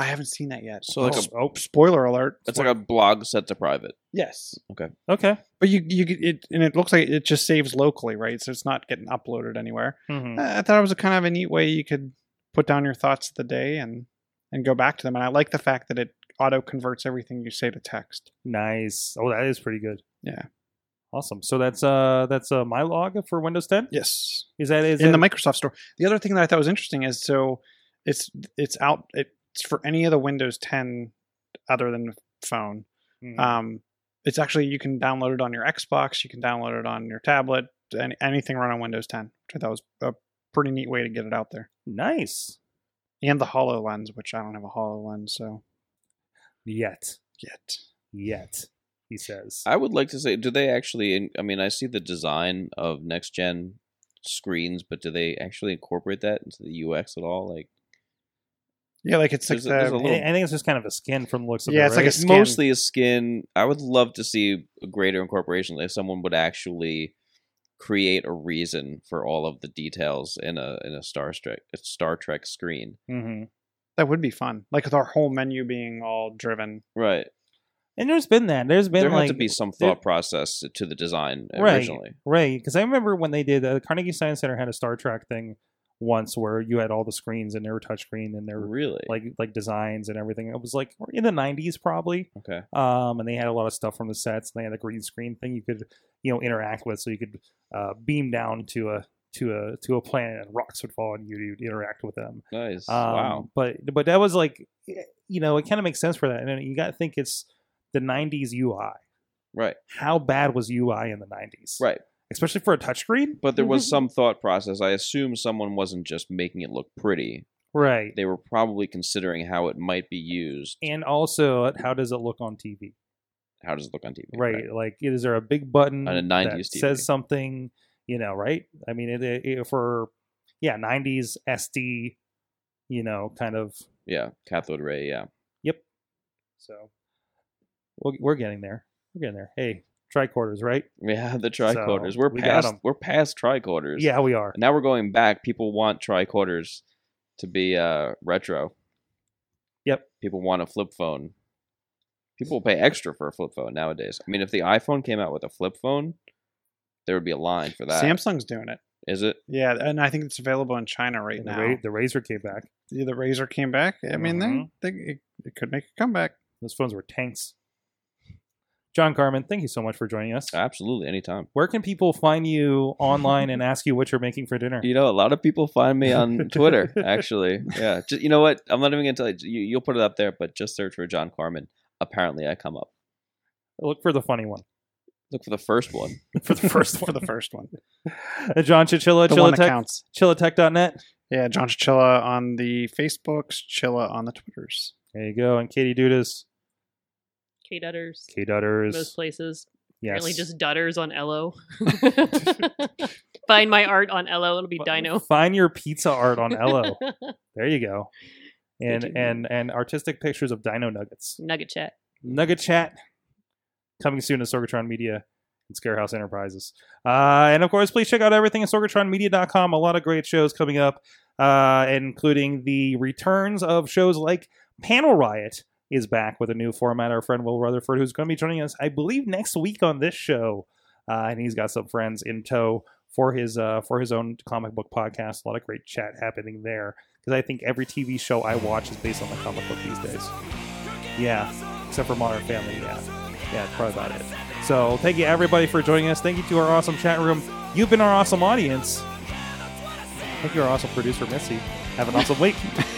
[0.00, 0.84] I haven't seen that yet.
[0.84, 2.38] So like oh, a- Oh, spoiler alert.
[2.46, 3.96] It's like a blog set to private.
[4.12, 4.90] yes, okay.
[5.08, 5.38] Okay.
[5.58, 8.40] But you you it and it looks like it just saves locally, right?
[8.40, 9.96] So it's not getting uploaded anywhere.
[10.08, 10.38] Mhm.
[10.38, 12.12] I I thought it was a kind of a neat way you could
[12.58, 14.06] put down your thoughts of the day and
[14.50, 15.14] and go back to them.
[15.14, 18.32] And I like the fact that it auto converts everything you say to text.
[18.44, 19.16] Nice.
[19.20, 20.02] Oh, that is pretty good.
[20.22, 20.46] Yeah.
[21.12, 21.42] Awesome.
[21.42, 23.88] So that's uh that's uh, my log for Windows 10.
[23.92, 24.46] Yes.
[24.58, 25.72] Is that is In that, the Microsoft Store.
[25.98, 27.60] The other thing that I thought was interesting is so
[28.04, 31.12] it's it's out it's for any of the Windows 10
[31.68, 32.12] other than
[32.44, 32.86] phone.
[33.24, 33.38] Mhm.
[33.38, 33.80] Um,
[34.24, 37.20] it's actually you can download it on your Xbox, you can download it on your
[37.20, 37.66] tablet,
[37.98, 39.26] any, anything run on Windows 10.
[39.46, 40.12] Which I thought was a
[40.58, 41.70] pretty neat way to get it out there.
[41.86, 42.58] nice.
[43.22, 45.64] And the HoloLens, which I don't have a HoloLens, so
[46.64, 47.76] Yet, yet.
[48.12, 48.64] yet,
[49.08, 49.62] he says.
[49.66, 51.30] I would like to say, do they actually?
[51.38, 53.74] I mean, I see the design of next gen
[54.22, 57.52] screens, but do they actually incorporate that into the UX at all?
[57.52, 57.68] Like,
[59.04, 60.76] Yeah, like it's like There's a- there's a little- I I think it's just kind
[60.78, 61.86] of a skin from the looks of Yeah, it.
[61.88, 62.28] it's like a skin.
[62.28, 63.44] mostly a skin.
[63.56, 65.76] I would love to see a greater incorporation.
[65.76, 67.14] Like, if someone would actually
[67.78, 72.16] create a reason for all of the details in a in a Star Trek Star
[72.16, 72.98] Trek screen.
[73.10, 73.48] Mhm.
[73.96, 74.64] that would be fun.
[74.70, 76.82] Like with our whole menu being all driven.
[76.94, 77.26] Right.
[77.96, 78.68] And there's been that.
[78.68, 82.10] There's been there like had to be some there- thought process to the design originally.
[82.24, 85.26] Right, because I remember when they did uh, Carnegie Science Center had a Star Trek
[85.28, 85.56] thing
[86.00, 89.00] once where you had all the screens and they were touchscreen and they were Really?
[89.08, 90.48] like like designs and everything.
[90.48, 92.62] It was like in the '90s probably, okay.
[92.72, 94.52] um, and they had a lot of stuff from the sets.
[94.54, 95.84] And they had a green screen thing you could
[96.22, 97.38] you know interact with, so you could
[97.74, 101.28] uh, beam down to a to a to a planet and rocks would fall and
[101.28, 102.42] you'd interact with them.
[102.52, 102.88] Nice.
[102.88, 103.50] Um, wow.
[103.54, 106.42] But but that was like, you know, it kind of makes sense for that.
[106.48, 107.44] And you got to think it's
[107.92, 108.92] the '90s UI.
[109.54, 109.76] Right.
[109.98, 111.80] How bad was UI in the '90s?
[111.80, 111.98] Right.
[112.32, 113.40] Especially for a touchscreen.
[113.40, 113.90] But there was mm-hmm.
[113.90, 114.80] some thought process.
[114.80, 117.46] I assume someone wasn't just making it look pretty.
[117.74, 118.12] Right.
[118.16, 120.78] They were probably considering how it might be used.
[120.82, 122.94] And also, uh, how does it look on TV?
[123.64, 124.24] How does it look on TV?
[124.36, 124.72] Right.
[124.72, 126.78] Like, is there a big button On a that 90s TV.
[126.78, 127.70] says something?
[128.06, 128.64] You know, right?
[128.88, 130.08] I mean, it, it, for
[130.62, 132.16] yeah, '90s SD,
[132.88, 133.74] you know, kind of.
[134.06, 134.30] Yeah.
[134.48, 135.06] Cathode ray.
[135.06, 135.26] Yeah.
[135.62, 135.76] Yep.
[136.56, 136.90] So,
[137.98, 138.86] we'll, we're getting there.
[139.14, 139.50] We're getting there.
[139.56, 139.84] Hey,
[140.14, 140.84] tricorders, right?
[141.00, 141.36] Yeah.
[141.38, 142.12] The tricorders.
[142.14, 142.66] So, we're we got past.
[142.68, 142.80] 'em.
[142.82, 143.96] We're past tricorders.
[144.00, 144.54] Yeah, we are.
[144.56, 145.42] Now we're going back.
[145.42, 146.82] People want tricorders
[147.38, 148.72] to be uh, retro.
[149.84, 150.06] Yep.
[150.20, 151.30] People want a flip phone.
[152.38, 154.20] People will pay extra for a flip phone nowadays.
[154.26, 156.14] I mean, if the iPhone came out with a flip phone,
[157.06, 158.02] there would be a line for that.
[158.02, 158.78] Samsung's doing it.
[159.06, 159.36] Is it?
[159.48, 161.62] Yeah, and I think it's available in China right And the, now.
[161.66, 162.64] Ra- the Razr came back.
[162.90, 163.96] Yeah, the Razr came back.
[164.08, 164.70] I mean, Mhm.
[164.82, 166.32] they, they it, it could make a comeback.
[166.60, 167.54] Those phones were tanks.
[168.98, 170.52] John Carmen, thank you so much for joining us.
[170.52, 171.46] Absolutely, anytime.
[171.52, 174.80] Where can people find you online and ask you what you're making for dinner?
[174.82, 176.92] You know, a lot of people find me on Twitter.
[177.04, 178.00] Actually, yeah.
[178.08, 178.60] Just, you know what?
[178.68, 179.36] I'm not even gonna tell you.
[179.42, 179.60] you.
[179.60, 181.68] You'll put it up there, but just search for John Carmen.
[182.00, 182.88] Apparently, I come up.
[183.80, 184.62] Look for the funny one.
[185.30, 186.16] Look for the first one.
[186.42, 187.06] For the first one.
[187.06, 187.20] for one.
[187.20, 187.68] the first one,
[188.64, 190.02] John Chichilla, the one that Chillatech, counts.
[190.18, 190.96] Chillatech.net.
[191.30, 194.94] Yeah, John Chilla on the Facebooks, Chilla on the Twitters.
[195.14, 195.58] There you go.
[195.58, 196.46] And Katie Dudas,
[197.68, 198.24] K Dutters.
[198.34, 198.94] K Dutters.
[198.94, 199.66] Most places.
[200.00, 200.12] Yes.
[200.12, 201.54] Apparently just Dutters on Ello.
[203.48, 204.58] Find my art on Ello.
[204.58, 205.18] It'll be Dino.
[205.18, 206.96] Find your pizza art on Ello.
[207.56, 208.10] there you go.
[208.80, 209.12] And you.
[209.16, 211.36] and and artistic pictures of Dino Nuggets.
[211.40, 211.94] Nugget chat.
[212.22, 212.96] Nugget Chat
[214.02, 215.24] coming soon to Sorgatron Media
[215.68, 216.72] and Scarehouse Enterprises.
[217.04, 219.72] Uh, and of course, please check out everything at sorgatronmedia.com.
[219.72, 221.00] A lot of great shows coming up,
[221.38, 224.48] uh, including the returns of shows like
[224.82, 227.10] Panel Riot is back with a new format.
[227.10, 230.00] Our friend Will Rutherford, who's going to be joining us, I believe, next week on
[230.00, 230.66] this show,
[231.10, 234.72] uh, and he's got some friends in tow for his uh, for his own comic
[234.72, 235.44] book podcast.
[235.44, 238.90] A lot of great chat happening there because I think every TV show I watch
[238.90, 240.28] is based on the comic book these days.
[241.18, 241.52] Yeah,
[241.88, 242.76] except for Modern Family.
[242.76, 243.00] Yeah,
[243.52, 244.24] yeah, probably about it.
[244.64, 246.20] So thank you everybody for joining us.
[246.20, 247.42] Thank you to our awesome chat room.
[247.74, 249.02] You've been our awesome audience.
[250.42, 251.56] Thank you, our awesome producer Missy.
[251.96, 252.56] Have an awesome week.